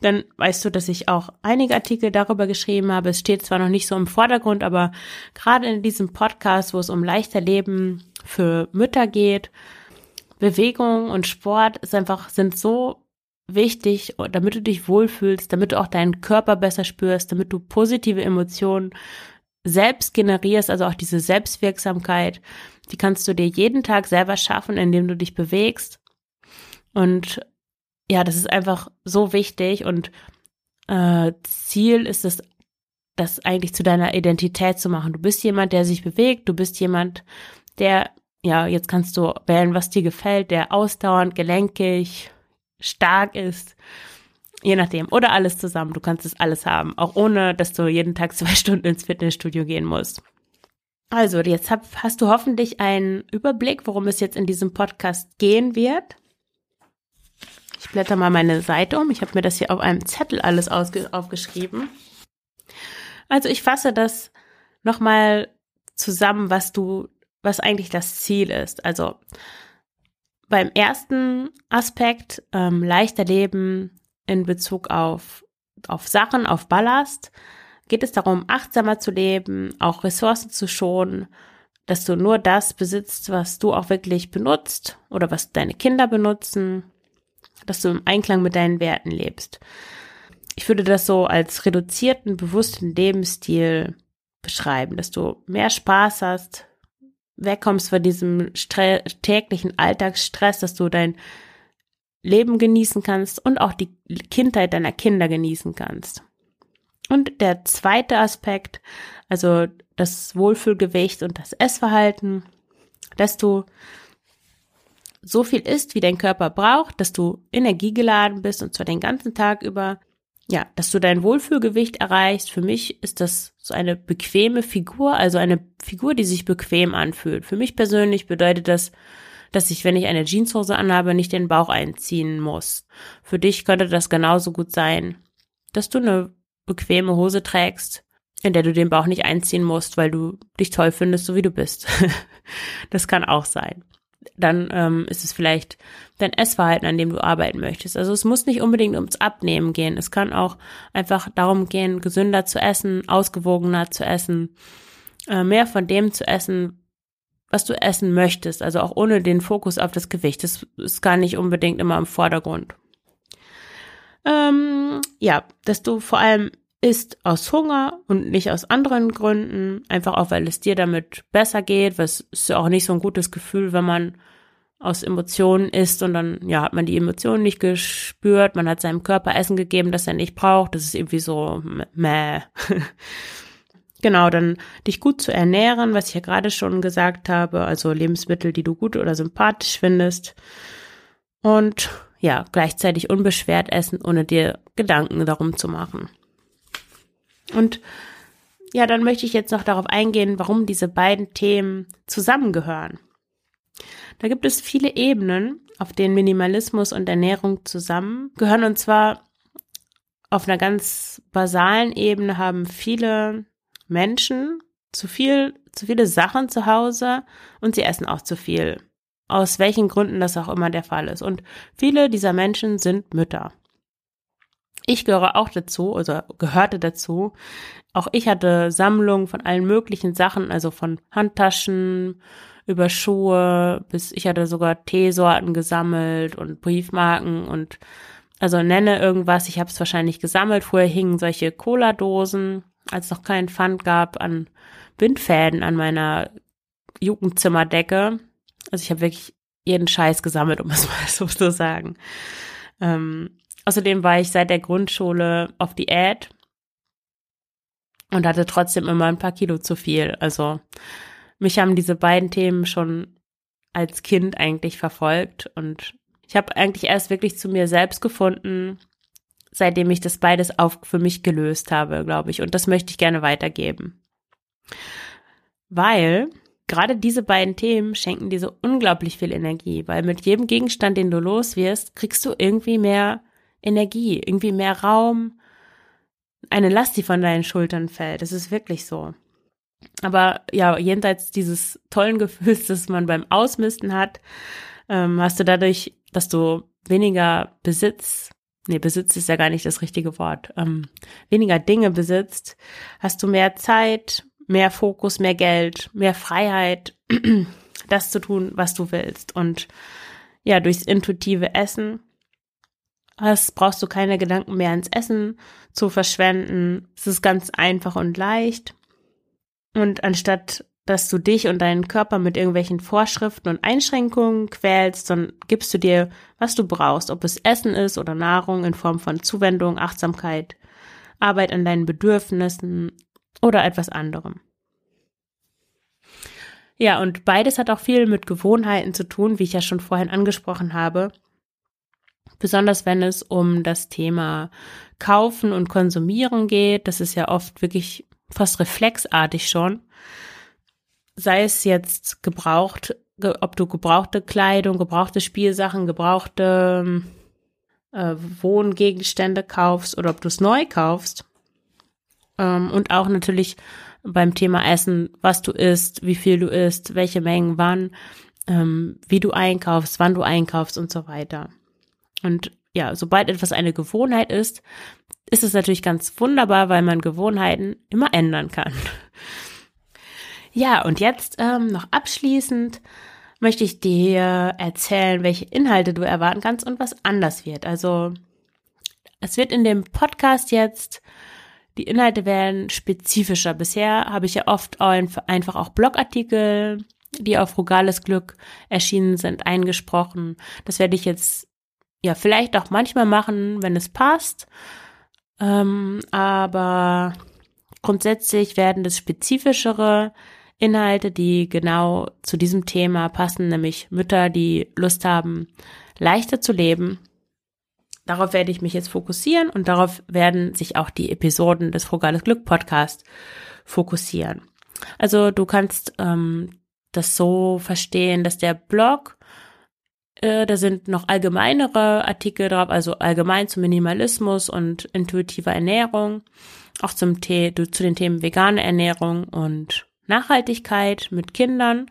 dann 0.00 0.24
weißt 0.36 0.64
du, 0.64 0.70
dass 0.70 0.88
ich 0.88 1.08
auch 1.08 1.30
einige 1.42 1.74
Artikel 1.74 2.10
darüber 2.10 2.46
geschrieben 2.46 2.92
habe. 2.92 3.10
Es 3.10 3.20
steht 3.20 3.44
zwar 3.44 3.58
noch 3.58 3.68
nicht 3.68 3.86
so 3.86 3.96
im 3.96 4.06
Vordergrund, 4.06 4.62
aber 4.62 4.92
gerade 5.34 5.66
in 5.66 5.82
diesem 5.82 6.12
Podcast, 6.12 6.74
wo 6.74 6.78
es 6.78 6.90
um 6.90 7.02
leichter 7.02 7.40
Leben 7.40 8.02
für 8.24 8.68
Mütter 8.72 9.06
geht, 9.06 9.50
Bewegung 10.38 11.10
und 11.10 11.26
Sport 11.26 11.78
ist 11.78 11.94
einfach, 11.94 12.28
sind 12.28 12.58
so 12.58 13.01
wichtig, 13.50 14.14
damit 14.30 14.54
du 14.54 14.62
dich 14.62 14.88
wohlfühlst, 14.88 15.52
damit 15.52 15.72
du 15.72 15.80
auch 15.80 15.88
deinen 15.88 16.20
Körper 16.20 16.56
besser 16.56 16.84
spürst, 16.84 17.32
damit 17.32 17.52
du 17.52 17.58
positive 17.58 18.22
Emotionen 18.22 18.90
selbst 19.64 20.14
generierst, 20.14 20.70
also 20.70 20.84
auch 20.86 20.94
diese 20.94 21.20
Selbstwirksamkeit, 21.20 22.40
die 22.90 22.96
kannst 22.96 23.26
du 23.28 23.34
dir 23.34 23.46
jeden 23.46 23.82
Tag 23.82 24.06
selber 24.06 24.36
schaffen, 24.36 24.76
indem 24.76 25.06
du 25.06 25.16
dich 25.16 25.34
bewegst. 25.34 26.00
Und 26.94 27.40
ja, 28.10 28.24
das 28.24 28.36
ist 28.36 28.50
einfach 28.50 28.88
so 29.04 29.32
wichtig 29.32 29.84
und 29.84 30.10
äh, 30.88 31.32
Ziel 31.44 32.06
ist 32.06 32.24
es, 32.24 32.42
das 33.16 33.44
eigentlich 33.44 33.74
zu 33.74 33.82
deiner 33.82 34.14
Identität 34.14 34.78
zu 34.78 34.88
machen. 34.88 35.12
Du 35.12 35.18
bist 35.18 35.44
jemand, 35.44 35.72
der 35.72 35.84
sich 35.84 36.02
bewegt, 36.02 36.48
du 36.48 36.54
bist 36.54 36.80
jemand, 36.80 37.24
der, 37.78 38.10
ja, 38.42 38.66
jetzt 38.66 38.88
kannst 38.88 39.16
du 39.16 39.32
wählen, 39.46 39.74
was 39.74 39.90
dir 39.90 40.02
gefällt, 40.02 40.50
der 40.50 40.72
ausdauernd, 40.72 41.34
gelenkig, 41.34 42.30
stark 42.82 43.34
ist, 43.34 43.76
je 44.62 44.76
nachdem, 44.76 45.08
oder 45.10 45.32
alles 45.32 45.56
zusammen. 45.56 45.92
Du 45.92 46.00
kannst 46.00 46.26
es 46.26 46.38
alles 46.38 46.66
haben, 46.66 46.96
auch 46.98 47.16
ohne, 47.16 47.54
dass 47.54 47.72
du 47.72 47.86
jeden 47.86 48.14
Tag 48.14 48.32
zwei 48.36 48.54
Stunden 48.54 48.86
ins 48.86 49.04
Fitnessstudio 49.04 49.64
gehen 49.64 49.84
musst. 49.84 50.22
Also, 51.10 51.40
jetzt 51.40 51.70
hab, 51.70 51.84
hast 52.02 52.20
du 52.22 52.28
hoffentlich 52.28 52.80
einen 52.80 53.24
Überblick, 53.30 53.86
worum 53.86 54.08
es 54.08 54.20
jetzt 54.20 54.36
in 54.36 54.46
diesem 54.46 54.72
Podcast 54.72 55.38
gehen 55.38 55.74
wird. 55.74 56.16
Ich 57.80 57.90
blätter 57.90 58.16
mal 58.16 58.30
meine 58.30 58.62
Seite 58.62 58.98
um. 58.98 59.10
Ich 59.10 59.20
habe 59.20 59.32
mir 59.34 59.42
das 59.42 59.58
hier 59.58 59.70
auf 59.70 59.80
einem 59.80 60.06
Zettel 60.06 60.40
alles 60.40 60.68
aufgeschrieben. 60.68 61.90
Also 63.28 63.48
ich 63.48 63.62
fasse 63.62 63.92
das 63.92 64.30
nochmal 64.84 65.48
zusammen, 65.94 66.48
was 66.48 66.72
du, 66.72 67.08
was 67.42 67.60
eigentlich 67.60 67.90
das 67.90 68.20
Ziel 68.20 68.50
ist. 68.50 68.84
Also 68.84 69.16
beim 70.52 70.70
ersten 70.74 71.48
Aspekt, 71.70 72.42
ähm, 72.52 72.84
leichter 72.84 73.24
Leben 73.24 73.98
in 74.26 74.44
Bezug 74.44 74.90
auf, 74.90 75.46
auf 75.88 76.06
Sachen, 76.06 76.46
auf 76.46 76.68
Ballast, 76.68 77.32
geht 77.88 78.02
es 78.02 78.12
darum, 78.12 78.44
achtsamer 78.48 78.98
zu 78.98 79.12
leben, 79.12 79.74
auch 79.78 80.04
Ressourcen 80.04 80.50
zu 80.50 80.68
schonen, 80.68 81.26
dass 81.86 82.04
du 82.04 82.16
nur 82.16 82.38
das 82.38 82.74
besitzt, 82.74 83.30
was 83.30 83.60
du 83.60 83.72
auch 83.72 83.88
wirklich 83.88 84.30
benutzt 84.30 84.98
oder 85.08 85.30
was 85.30 85.52
deine 85.52 85.72
Kinder 85.72 86.06
benutzen, 86.06 86.84
dass 87.64 87.80
du 87.80 87.88
im 87.88 88.02
Einklang 88.04 88.42
mit 88.42 88.54
deinen 88.54 88.78
Werten 88.78 89.10
lebst. 89.10 89.58
Ich 90.54 90.68
würde 90.68 90.84
das 90.84 91.06
so 91.06 91.24
als 91.24 91.64
reduzierten, 91.64 92.36
bewussten 92.36 92.94
Lebensstil 92.94 93.96
beschreiben, 94.42 94.98
dass 94.98 95.10
du 95.10 95.42
mehr 95.46 95.70
Spaß 95.70 96.20
hast, 96.20 96.66
wegkommst 97.36 97.90
von 97.90 98.02
diesem 98.02 98.54
Stre 98.54 99.02
täglichen 99.22 99.78
Alltagsstress, 99.78 100.60
dass 100.60 100.74
du 100.74 100.88
dein 100.88 101.16
Leben 102.22 102.58
genießen 102.58 103.02
kannst 103.02 103.44
und 103.44 103.58
auch 103.58 103.72
die 103.72 103.94
Kindheit 104.30 104.72
deiner 104.72 104.92
Kinder 104.92 105.28
genießen 105.28 105.74
kannst. 105.74 106.22
Und 107.08 107.40
der 107.40 107.64
zweite 107.64 108.18
Aspekt, 108.18 108.80
also 109.28 109.66
das 109.96 110.36
Wohlfühlgewicht 110.36 111.22
und 111.22 111.38
das 111.38 111.52
Essverhalten, 111.52 112.44
dass 113.16 113.36
du 113.36 113.64
so 115.22 115.44
viel 115.44 115.60
isst, 115.60 115.94
wie 115.94 116.00
dein 116.00 116.18
Körper 116.18 116.50
braucht, 116.50 117.00
dass 117.00 117.12
du 117.12 117.44
energiegeladen 117.52 118.42
bist 118.42 118.62
und 118.62 118.74
zwar 118.74 118.86
den 118.86 119.00
ganzen 119.00 119.34
Tag 119.34 119.62
über, 119.62 120.00
ja, 120.52 120.66
dass 120.76 120.90
du 120.90 121.00
dein 121.00 121.22
Wohlfühlgewicht 121.22 121.96
erreichst. 121.96 122.50
Für 122.50 122.60
mich 122.60 123.02
ist 123.02 123.20
das 123.20 123.54
so 123.56 123.72
eine 123.72 123.96
bequeme 123.96 124.62
Figur, 124.62 125.14
also 125.14 125.38
eine 125.38 125.66
Figur, 125.82 126.14
die 126.14 126.24
sich 126.24 126.44
bequem 126.44 126.94
anfühlt. 126.94 127.46
Für 127.46 127.56
mich 127.56 127.74
persönlich 127.74 128.26
bedeutet 128.26 128.68
das, 128.68 128.92
dass 129.50 129.70
ich, 129.70 129.82
wenn 129.84 129.96
ich 129.96 130.06
eine 130.06 130.24
Jeanshose 130.24 130.76
anhabe, 130.76 131.14
nicht 131.14 131.32
den 131.32 131.48
Bauch 131.48 131.70
einziehen 131.70 132.38
muss. 132.38 132.86
Für 133.22 133.38
dich 133.38 133.64
könnte 133.64 133.88
das 133.88 134.10
genauso 134.10 134.52
gut 134.52 134.72
sein, 134.72 135.16
dass 135.72 135.88
du 135.88 135.98
eine 135.98 136.34
bequeme 136.66 137.16
Hose 137.16 137.42
trägst, 137.42 138.04
in 138.42 138.52
der 138.52 138.62
du 138.62 138.74
den 138.74 138.90
Bauch 138.90 139.06
nicht 139.06 139.24
einziehen 139.24 139.64
musst, 139.64 139.96
weil 139.96 140.10
du 140.10 140.38
dich 140.60 140.68
toll 140.68 140.92
findest, 140.92 141.24
so 141.24 141.34
wie 141.34 141.42
du 141.42 141.50
bist. 141.50 141.86
das 142.90 143.08
kann 143.08 143.24
auch 143.24 143.46
sein 143.46 143.84
dann 144.36 144.68
ähm, 144.72 145.06
ist 145.08 145.24
es 145.24 145.32
vielleicht 145.32 145.78
dein 146.18 146.32
Essverhalten, 146.32 146.86
an 146.86 146.98
dem 146.98 147.10
du 147.10 147.22
arbeiten 147.22 147.60
möchtest. 147.60 147.96
Also 147.96 148.12
es 148.12 148.24
muss 148.24 148.46
nicht 148.46 148.62
unbedingt 148.62 148.94
ums 148.94 149.16
Abnehmen 149.16 149.72
gehen. 149.72 149.96
Es 149.96 150.10
kann 150.10 150.32
auch 150.32 150.56
einfach 150.92 151.28
darum 151.34 151.68
gehen, 151.68 152.00
gesünder 152.00 152.46
zu 152.46 152.60
essen, 152.60 153.08
ausgewogener 153.08 153.90
zu 153.90 154.04
essen, 154.04 154.56
äh, 155.28 155.44
mehr 155.44 155.66
von 155.66 155.86
dem 155.86 156.12
zu 156.12 156.26
essen, 156.26 156.84
was 157.50 157.64
du 157.64 157.80
essen 157.80 158.12
möchtest. 158.14 158.62
Also 158.62 158.80
auch 158.80 158.96
ohne 158.96 159.22
den 159.22 159.40
Fokus 159.40 159.78
auf 159.78 159.92
das 159.92 160.08
Gewicht. 160.08 160.42
Das 160.42 160.66
ist 160.76 161.02
gar 161.02 161.16
nicht 161.16 161.36
unbedingt 161.36 161.80
immer 161.80 161.98
im 161.98 162.06
Vordergrund. 162.06 162.74
Ähm, 164.24 165.00
ja, 165.18 165.44
dass 165.64 165.82
du 165.82 166.00
vor 166.00 166.18
allem 166.18 166.50
isst 166.82 167.16
aus 167.22 167.50
Hunger 167.52 168.00
und 168.08 168.30
nicht 168.30 168.50
aus 168.50 168.64
anderen 168.64 169.12
Gründen, 169.12 169.84
einfach 169.88 170.14
auch 170.14 170.30
weil 170.30 170.46
es 170.48 170.60
dir 170.60 170.74
damit 170.74 171.24
besser 171.30 171.62
geht, 171.62 171.96
was 171.96 172.20
ist 172.32 172.48
ja 172.48 172.58
auch 172.58 172.68
nicht 172.68 172.84
so 172.84 172.92
ein 172.92 172.98
gutes 172.98 173.30
Gefühl, 173.30 173.72
wenn 173.72 173.84
man 173.84 174.18
aus 174.80 175.04
Emotionen 175.04 175.68
isst 175.68 176.02
und 176.02 176.12
dann 176.12 176.40
ja 176.48 176.62
hat 176.62 176.72
man 176.72 176.84
die 176.84 176.96
Emotionen 176.96 177.44
nicht 177.44 177.60
gespürt, 177.60 178.56
man 178.56 178.68
hat 178.68 178.80
seinem 178.80 179.04
Körper 179.04 179.36
Essen 179.36 179.56
gegeben, 179.56 179.92
das 179.92 180.08
er 180.08 180.14
nicht 180.14 180.34
braucht, 180.34 180.74
das 180.74 180.82
ist 180.82 180.96
irgendwie 180.96 181.20
so 181.20 181.62
meh. 181.94 182.40
genau, 184.02 184.28
dann 184.28 184.56
dich 184.84 184.98
gut 184.98 185.22
zu 185.22 185.32
ernähren, 185.32 185.94
was 185.94 186.08
ich 186.08 186.14
ja 186.14 186.20
gerade 186.20 186.50
schon 186.50 186.80
gesagt 186.82 187.28
habe, 187.28 187.64
also 187.64 187.92
Lebensmittel, 187.92 188.52
die 188.52 188.64
du 188.64 188.74
gut 188.74 188.96
oder 188.96 189.14
sympathisch 189.14 189.78
findest 189.78 190.34
und 191.42 191.90
ja, 192.18 192.44
gleichzeitig 192.50 193.08
unbeschwert 193.08 193.70
essen, 193.70 194.00
ohne 194.02 194.24
dir 194.24 194.58
Gedanken 194.74 195.24
darum 195.26 195.56
zu 195.56 195.68
machen. 195.68 196.08
Und 197.54 197.80
ja, 198.72 198.86
dann 198.86 199.02
möchte 199.02 199.26
ich 199.26 199.32
jetzt 199.32 199.52
noch 199.52 199.64
darauf 199.64 199.86
eingehen, 199.86 200.38
warum 200.38 200.66
diese 200.66 200.88
beiden 200.88 201.34
Themen 201.34 201.86
zusammengehören. 202.06 202.98
Da 204.18 204.28
gibt 204.28 204.44
es 204.44 204.60
viele 204.60 204.96
Ebenen, 204.96 205.66
auf 205.78 205.92
denen 205.92 206.14
Minimalismus 206.14 206.92
und 206.92 207.08
Ernährung 207.08 207.64
zusammengehören. 207.64 208.64
Und 208.64 208.78
zwar 208.78 209.28
auf 210.30 210.48
einer 210.48 210.58
ganz 210.58 211.22
basalen 211.32 211.92
Ebene 211.92 212.38
haben 212.38 212.66
viele 212.66 213.44
Menschen 213.88 214.60
zu 214.92 215.08
viel, 215.08 215.54
zu 215.72 215.86
viele 215.86 216.06
Sachen 216.06 216.48
zu 216.48 216.66
Hause 216.66 217.24
und 217.60 217.74
sie 217.74 217.82
essen 217.82 218.06
auch 218.06 218.22
zu 218.22 218.36
viel. 218.36 218.80
Aus 219.28 219.58
welchen 219.58 219.88
Gründen 219.88 220.20
das 220.20 220.36
auch 220.36 220.48
immer 220.48 220.70
der 220.70 220.84
Fall 220.84 221.08
ist. 221.08 221.22
Und 221.22 221.42
viele 221.76 222.08
dieser 222.08 222.32
Menschen 222.32 222.78
sind 222.78 223.14
Mütter. 223.14 223.52
Ich 224.86 225.04
gehöre 225.04 225.36
auch 225.36 225.48
dazu, 225.48 225.94
also 225.94 226.20
gehörte 226.38 226.78
dazu. 226.78 227.32
Auch 227.92 228.08
ich 228.12 228.28
hatte 228.28 228.70
Sammlungen 228.70 229.26
von 229.26 229.40
allen 229.42 229.66
möglichen 229.66 230.14
Sachen, 230.14 230.50
also 230.50 230.70
von 230.70 231.00
Handtaschen 231.10 232.20
über 232.66 232.88
Schuhe 232.88 233.84
bis 233.90 234.12
ich 234.12 234.26
hatte 234.26 234.46
sogar 234.46 234.84
Teesorten 234.84 235.52
gesammelt 235.52 236.36
und 236.36 236.60
Briefmarken 236.60 237.46
und 237.48 237.78
also 238.38 238.62
nenne 238.62 239.00
irgendwas. 239.00 239.48
Ich 239.48 239.58
habe 239.60 239.70
es 239.70 239.78
wahrscheinlich 239.78 240.18
gesammelt. 240.18 240.64
Vorher 240.64 240.88
hingen 240.88 241.18
solche 241.18 241.52
Cola-Dosen, 241.52 242.64
als 242.90 243.06
es 243.06 243.10
noch 243.12 243.22
keinen 243.22 243.48
Pfand 243.48 243.84
gab, 243.84 244.20
an 244.20 244.48
Bindfäden 244.96 245.62
an 245.62 245.76
meiner 245.76 246.30
Jugendzimmerdecke. 247.00 248.18
Also 248.70 248.82
ich 248.82 248.90
habe 248.90 249.00
wirklich 249.00 249.34
jeden 249.64 249.86
Scheiß 249.86 250.22
gesammelt, 250.22 250.60
um 250.60 250.70
es 250.72 250.88
mal 250.88 251.08
so 251.08 251.26
zu 251.26 251.52
sagen. 251.52 251.94
Ähm, 252.80 253.38
Außerdem 253.64 254.02
war 254.02 254.20
ich 254.20 254.30
seit 254.30 254.50
der 254.50 254.58
Grundschule 254.58 255.52
auf 255.58 255.74
Diät 255.74 256.30
und 258.10 258.26
hatte 258.26 258.46
trotzdem 258.46 258.88
immer 258.88 259.06
ein 259.06 259.18
paar 259.18 259.32
Kilo 259.32 259.58
zu 259.58 259.76
viel. 259.76 260.16
Also 260.20 260.60
mich 261.38 261.58
haben 261.58 261.76
diese 261.76 261.94
beiden 261.94 262.30
Themen 262.30 262.66
schon 262.66 263.16
als 263.72 264.02
Kind 264.02 264.38
eigentlich 264.38 264.78
verfolgt 264.78 265.50
und 265.54 265.94
ich 266.26 266.36
habe 266.36 266.56
eigentlich 266.56 266.84
erst 266.84 267.10
wirklich 267.10 267.38
zu 267.38 267.48
mir 267.48 267.68
selbst 267.68 268.00
gefunden, 268.00 268.78
seitdem 269.50 269.90
ich 269.90 270.00
das 270.00 270.18
beides 270.18 270.58
auch 270.58 270.76
für 270.82 270.98
mich 270.98 271.22
gelöst 271.22 271.70
habe, 271.70 272.04
glaube 272.04 272.30
ich. 272.30 272.40
Und 272.40 272.54
das 272.54 272.66
möchte 272.66 272.90
ich 272.90 272.98
gerne 272.98 273.22
weitergeben. 273.22 274.02
Weil 275.68 276.30
gerade 276.68 276.96
diese 276.96 277.22
beiden 277.22 277.56
Themen 277.56 277.94
schenken 277.94 278.30
dir 278.30 278.40
so 278.40 278.52
unglaublich 278.62 279.18
viel 279.18 279.32
Energie, 279.32 279.86
weil 279.86 280.02
mit 280.02 280.24
jedem 280.24 280.46
Gegenstand, 280.46 280.96
den 280.96 281.10
du 281.10 281.18
loswirst, 281.18 281.94
kriegst 281.96 282.24
du 282.24 282.34
irgendwie 282.38 282.78
mehr 282.78 283.22
Energie, 283.62 284.20
irgendwie 284.24 284.52
mehr 284.52 284.82
Raum, 284.82 285.40
eine 286.50 286.68
Last, 286.68 286.96
die 286.96 287.02
von 287.02 287.22
deinen 287.22 287.44
Schultern 287.44 287.88
fällt. 287.88 288.22
Das 288.22 288.32
ist 288.32 288.50
wirklich 288.50 288.86
so. 288.86 289.14
Aber 290.02 290.42
ja, 290.52 290.76
jenseits 290.78 291.30
dieses 291.30 291.80
tollen 291.90 292.18
Gefühls, 292.18 292.66
das 292.66 292.88
man 292.88 293.06
beim 293.06 293.26
Ausmisten 293.30 293.94
hat, 293.94 294.20
ähm, 294.88 295.20
hast 295.20 295.40
du 295.40 295.44
dadurch, 295.44 295.96
dass 296.12 296.28
du 296.28 296.62
weniger 296.86 297.56
Besitz, 297.62 298.30
nee, 298.68 298.78
Besitz 298.78 299.16
ist 299.16 299.28
ja 299.28 299.36
gar 299.36 299.50
nicht 299.50 299.66
das 299.66 299.82
richtige 299.82 300.18
Wort, 300.18 300.52
ähm, 300.56 300.86
weniger 301.30 301.58
Dinge 301.58 301.90
besitzt, 301.90 302.56
hast 303.00 303.22
du 303.22 303.28
mehr 303.28 303.56
Zeit, 303.56 304.24
mehr 304.46 304.70
Fokus, 304.70 305.18
mehr 305.18 305.34
Geld, 305.34 305.90
mehr 305.92 306.14
Freiheit, 306.14 306.96
das 307.88 308.10
zu 308.10 308.20
tun, 308.20 308.52
was 308.54 308.74
du 308.74 308.92
willst. 308.92 309.34
Und 309.34 309.68
ja, 310.44 310.60
durchs 310.60 310.82
intuitive 310.82 311.54
Essen 311.54 312.00
hast, 313.22 313.54
brauchst 313.54 313.82
du 313.82 313.86
keine 313.86 314.18
Gedanken 314.18 314.56
mehr 314.56 314.74
ins 314.74 314.88
Essen 314.88 315.38
zu 315.72 315.88
verschwenden. 315.88 316.88
Es 316.96 317.06
ist 317.06 317.22
ganz 317.22 317.50
einfach 317.50 317.96
und 317.96 318.16
leicht. 318.18 318.74
Und 319.74 320.04
anstatt 320.04 320.64
dass 320.86 321.08
du 321.08 321.18
dich 321.18 321.46
und 321.46 321.58
deinen 321.58 321.86
Körper 321.86 322.18
mit 322.18 322.36
irgendwelchen 322.36 322.80
Vorschriften 322.80 323.48
und 323.48 323.62
Einschränkungen 323.62 324.50
quälst, 324.50 325.08
dann 325.10 325.32
gibst 325.46 325.72
du 325.72 325.78
dir, 325.78 326.10
was 326.38 326.54
du 326.54 326.66
brauchst, 326.66 327.10
ob 327.10 327.22
es 327.24 327.38
Essen 327.38 327.74
ist 327.74 327.98
oder 327.98 328.14
Nahrung 328.14 328.64
in 328.64 328.74
Form 328.74 328.98
von 328.98 329.22
Zuwendung, 329.22 329.78
Achtsamkeit, 329.78 330.56
Arbeit 331.20 331.52
an 331.52 331.64
deinen 331.64 331.86
Bedürfnissen 331.86 332.92
oder 333.40 333.64
etwas 333.64 333.88
anderem. 333.88 334.40
Ja, 336.78 337.00
und 337.00 337.24
beides 337.24 337.58
hat 337.58 337.70
auch 337.70 337.78
viel 337.78 338.06
mit 338.06 338.26
Gewohnheiten 338.26 338.92
zu 338.92 339.08
tun, 339.08 339.38
wie 339.38 339.44
ich 339.44 339.52
ja 339.52 339.62
schon 339.62 339.78
vorhin 339.78 340.10
angesprochen 340.10 340.72
habe. 340.72 341.12
Besonders 342.38 342.86
wenn 342.86 343.02
es 343.02 343.22
um 343.22 343.62
das 343.62 343.88
Thema 343.88 344.50
Kaufen 344.98 345.52
und 345.52 345.68
Konsumieren 345.68 346.46
geht. 346.46 346.86
Das 346.86 347.00
ist 347.00 347.16
ja 347.16 347.28
oft 347.28 347.60
wirklich 347.60 348.06
fast 348.30 348.60
reflexartig 348.60 349.50
schon. 349.50 349.80
Sei 351.16 351.42
es 351.42 351.64
jetzt 351.64 352.22
gebraucht, 352.22 352.94
ob 353.40 353.56
du 353.56 353.66
gebrauchte 353.66 354.22
Kleidung, 354.22 354.78
gebrauchte 354.78 355.20
Spielsachen, 355.20 355.86
gebrauchte 355.86 357.02
äh, 357.92 358.14
Wohngegenstände 358.40 359.42
kaufst 359.42 359.98
oder 359.98 360.10
ob 360.10 360.20
du 360.20 360.28
es 360.28 360.40
neu 360.40 360.66
kaufst. 360.66 361.24
Ähm, 362.38 362.70
und 362.70 362.90
auch 362.90 363.08
natürlich 363.08 363.56
beim 364.02 364.34
Thema 364.34 364.64
Essen, 364.64 365.10
was 365.20 365.42
du 365.42 365.52
isst, 365.52 366.04
wie 366.04 366.14
viel 366.14 366.38
du 366.38 366.46
isst, 366.46 366.94
welche 366.94 367.20
Mengen, 367.20 367.58
wann, 367.58 367.90
ähm, 368.46 368.98
wie 369.08 369.20
du 369.20 369.32
einkaufst, 369.32 369.98
wann 370.00 370.14
du 370.14 370.22
einkaufst 370.22 370.78
und 370.78 370.90
so 370.90 371.06
weiter. 371.06 371.50
Und 372.22 372.52
ja, 372.74 372.94
sobald 372.94 373.28
etwas 373.28 373.52
eine 373.52 373.72
Gewohnheit 373.72 374.32
ist, 374.32 374.62
ist 375.30 375.42
es 375.44 375.52
natürlich 375.52 375.82
ganz 375.82 376.12
wunderbar, 376.18 376.68
weil 376.68 376.82
man 376.82 377.00
Gewohnheiten 377.00 377.76
immer 377.90 378.12
ändern 378.12 378.50
kann. 378.50 378.72
Ja, 380.54 380.84
und 380.84 381.00
jetzt 381.00 381.36
ähm, 381.38 381.68
noch 381.68 381.86
abschließend 381.90 382.82
möchte 383.40 383.64
ich 383.64 383.80
dir 383.80 384.54
erzählen, 384.58 385.22
welche 385.22 385.46
Inhalte 385.46 385.94
du 385.94 386.02
erwarten 386.02 386.42
kannst 386.42 386.66
und 386.66 386.78
was 386.78 386.94
anders 387.04 387.46
wird. 387.46 387.64
Also 387.64 388.12
es 389.20 389.36
wird 389.36 389.50
in 389.50 389.64
dem 389.64 389.84
Podcast 389.84 390.52
jetzt, 390.52 391.00
die 391.78 391.84
Inhalte 391.84 392.26
werden 392.26 392.68
spezifischer. 392.68 393.54
Bisher 393.54 394.04
habe 394.06 394.26
ich 394.26 394.34
ja 394.34 394.46
oft 394.46 394.80
einfach 394.80 395.56
auch 395.56 395.70
Blogartikel, 395.70 396.84
die 397.18 397.38
auf 397.38 397.50
Frugales 397.50 398.02
Glück 398.02 398.36
erschienen 398.68 399.16
sind, 399.16 399.46
eingesprochen. 399.46 400.36
Das 400.64 400.78
werde 400.78 400.96
ich 400.96 401.04
jetzt 401.04 401.48
ja 402.02 402.14
vielleicht 402.14 402.56
auch 402.56 402.70
manchmal 402.70 403.06
machen, 403.06 403.62
wenn 403.62 403.76
es 403.76 403.88
passt. 403.88 404.46
Ähm, 405.40 406.00
aber 406.10 407.14
grundsätzlich 407.82 408.56
werden 408.56 408.84
das 408.84 408.96
spezifischere 408.96 410.12
Inhalte, 410.58 411.10
die 411.10 411.48
genau 411.48 412.08
zu 412.22 412.36
diesem 412.36 412.66
Thema 412.66 413.08
passen, 413.08 413.48
nämlich 413.48 413.88
Mütter, 413.90 414.30
die 414.30 414.68
Lust 414.76 415.04
haben, 415.04 415.48
leichter 415.98 416.40
zu 416.40 416.52
leben. 416.52 417.00
Darauf 418.06 418.32
werde 418.32 418.50
ich 418.50 418.62
mich 418.62 418.72
jetzt 418.72 418.88
fokussieren 418.88 419.50
und 419.50 419.68
darauf 419.68 420.02
werden 420.08 420.54
sich 420.54 420.76
auch 420.76 420.90
die 420.90 421.10
Episoden 421.10 421.72
des 421.72 421.84
Frugales 421.84 422.24
Glück 422.24 422.44
Podcast 422.44 423.04
fokussieren. 423.64 424.42
Also 424.98 425.30
du 425.30 425.46
kannst 425.46 425.92
ähm, 425.98 426.50
das 426.92 427.16
so 427.16 427.58
verstehen, 427.58 428.22
dass 428.24 428.38
der 428.38 428.54
Blog, 428.54 429.16
äh, 430.22 430.46
da 430.46 430.56
sind 430.56 430.88
noch 430.88 431.08
allgemeinere 431.08 432.06
Artikel 432.06 432.48
drauf, 432.48 432.70
also 432.70 432.94
allgemein 432.94 433.48
zum 433.48 433.62
Minimalismus 433.62 434.48
und 434.48 434.84
intuitiver 434.86 435.52
Ernährung, 435.52 436.22
auch 436.80 436.94
zum 436.94 437.20
Tee, 437.20 437.52
zu 437.54 437.82
den 437.82 437.96
Themen 437.96 438.22
vegane 438.22 438.62
Ernährung 438.62 439.24
und 439.24 439.86
Nachhaltigkeit 440.06 441.08
mit 441.10 441.34
Kindern. 441.34 441.90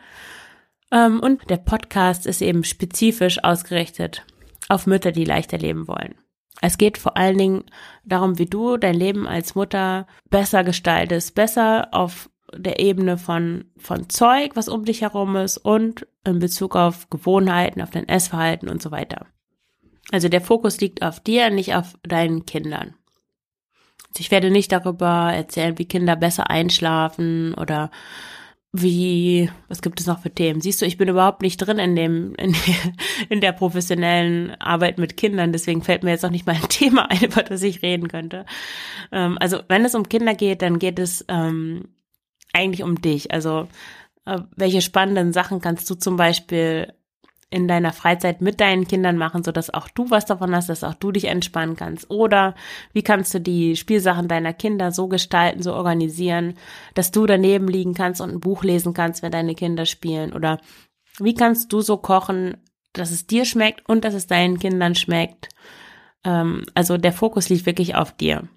Ähm, 0.91 1.19
und 1.19 1.49
der 1.49 1.57
Podcast 1.57 2.25
ist 2.25 2.41
eben 2.41 2.63
spezifisch 2.63 3.43
ausgerichtet 3.43 4.25
auf 4.69 4.87
Mütter, 4.87 5.11
die 5.11 5.25
leichter 5.25 5.57
leben 5.57 5.87
wollen. 5.87 6.15
Es 6.61 6.77
geht 6.77 6.97
vor 6.97 7.17
allen 7.17 7.37
Dingen 7.37 7.63
darum, 8.05 8.37
wie 8.39 8.45
du 8.45 8.77
dein 8.77 8.95
Leben 8.95 9.27
als 9.27 9.55
Mutter 9.55 10.07
besser 10.29 10.63
gestaltest, 10.63 11.35
besser 11.35 11.89
auf 11.91 12.29
der 12.55 12.79
Ebene 12.79 13.17
von, 13.17 13.65
von 13.77 14.09
Zeug, 14.09 14.51
was 14.55 14.69
um 14.69 14.85
dich 14.85 15.01
herum 15.01 15.35
ist 15.35 15.57
und 15.57 16.07
in 16.25 16.39
Bezug 16.39 16.75
auf 16.75 17.09
Gewohnheiten, 17.09 17.81
auf 17.81 17.89
dein 17.89 18.07
Essverhalten 18.07 18.69
und 18.69 18.81
so 18.81 18.91
weiter. 18.91 19.25
Also 20.11 20.29
der 20.29 20.41
Fokus 20.41 20.79
liegt 20.81 21.03
auf 21.03 21.19
dir, 21.19 21.49
nicht 21.49 21.75
auf 21.75 21.97
deinen 22.03 22.45
Kindern. 22.45 22.95
Ich 24.17 24.29
werde 24.29 24.51
nicht 24.51 24.71
darüber 24.71 25.31
erzählen, 25.33 25.77
wie 25.77 25.85
Kinder 25.85 26.15
besser 26.15 26.49
einschlafen 26.49 27.53
oder 27.53 27.91
wie, 28.73 29.49
was 29.67 29.81
gibt 29.81 29.99
es 29.99 30.07
noch 30.07 30.21
für 30.21 30.33
Themen? 30.33 30.61
Siehst 30.61 30.81
du, 30.81 30.85
ich 30.85 30.97
bin 30.97 31.09
überhaupt 31.09 31.41
nicht 31.41 31.57
drin 31.57 31.77
in 31.77 31.95
dem, 31.95 32.35
in, 32.35 32.55
in 33.29 33.41
der 33.41 33.51
professionellen 33.51 34.51
Arbeit 34.61 34.97
mit 34.97 35.17
Kindern, 35.17 35.51
deswegen 35.51 35.81
fällt 35.81 36.03
mir 36.03 36.11
jetzt 36.11 36.23
auch 36.25 36.29
nicht 36.29 36.45
mal 36.45 36.55
ein 36.55 36.61
Thema 36.69 37.09
ein, 37.09 37.23
über 37.23 37.43
das 37.43 37.63
ich 37.63 37.81
reden 37.81 38.07
könnte. 38.07 38.45
Ähm, 39.11 39.37
also, 39.39 39.59
wenn 39.67 39.83
es 39.83 39.95
um 39.95 40.07
Kinder 40.07 40.35
geht, 40.35 40.61
dann 40.61 40.79
geht 40.79 40.99
es 40.99 41.25
ähm, 41.27 41.89
eigentlich 42.53 42.83
um 42.83 43.01
dich. 43.01 43.31
Also, 43.31 43.67
äh, 44.25 44.39
welche 44.55 44.81
spannenden 44.81 45.33
Sachen 45.33 45.61
kannst 45.61 45.89
du 45.89 45.95
zum 45.95 46.17
Beispiel 46.17 46.93
in 47.51 47.67
deiner 47.67 47.91
Freizeit 47.91 48.41
mit 48.41 48.61
deinen 48.61 48.87
Kindern 48.87 49.17
machen, 49.17 49.43
so 49.43 49.51
dass 49.51 49.73
auch 49.73 49.89
du 49.89 50.09
was 50.09 50.25
davon 50.25 50.55
hast, 50.55 50.69
dass 50.69 50.85
auch 50.85 50.93
du 50.93 51.11
dich 51.11 51.25
entspannen 51.25 51.75
kannst? 51.75 52.09
Oder 52.09 52.55
wie 52.93 53.03
kannst 53.03 53.33
du 53.33 53.41
die 53.41 53.75
Spielsachen 53.75 54.29
deiner 54.29 54.53
Kinder 54.53 54.91
so 54.91 55.09
gestalten, 55.09 55.61
so 55.61 55.73
organisieren, 55.73 56.55
dass 56.93 57.11
du 57.11 57.25
daneben 57.25 57.67
liegen 57.67 57.93
kannst 57.93 58.21
und 58.21 58.31
ein 58.31 58.39
Buch 58.39 58.63
lesen 58.63 58.93
kannst, 58.93 59.21
wenn 59.21 59.33
deine 59.33 59.53
Kinder 59.53 59.85
spielen? 59.85 60.31
Oder 60.31 60.59
wie 61.19 61.33
kannst 61.33 61.73
du 61.73 61.81
so 61.81 61.97
kochen, 61.97 62.55
dass 62.93 63.11
es 63.11 63.27
dir 63.27 63.43
schmeckt 63.43 63.87
und 63.87 64.05
dass 64.05 64.13
es 64.13 64.27
deinen 64.27 64.57
Kindern 64.57 64.95
schmeckt? 64.95 65.49
Ähm, 66.23 66.63
also 66.73 66.97
der 66.97 67.13
Fokus 67.13 67.49
liegt 67.49 67.65
wirklich 67.65 67.95
auf 67.95 68.13
dir. 68.13 68.47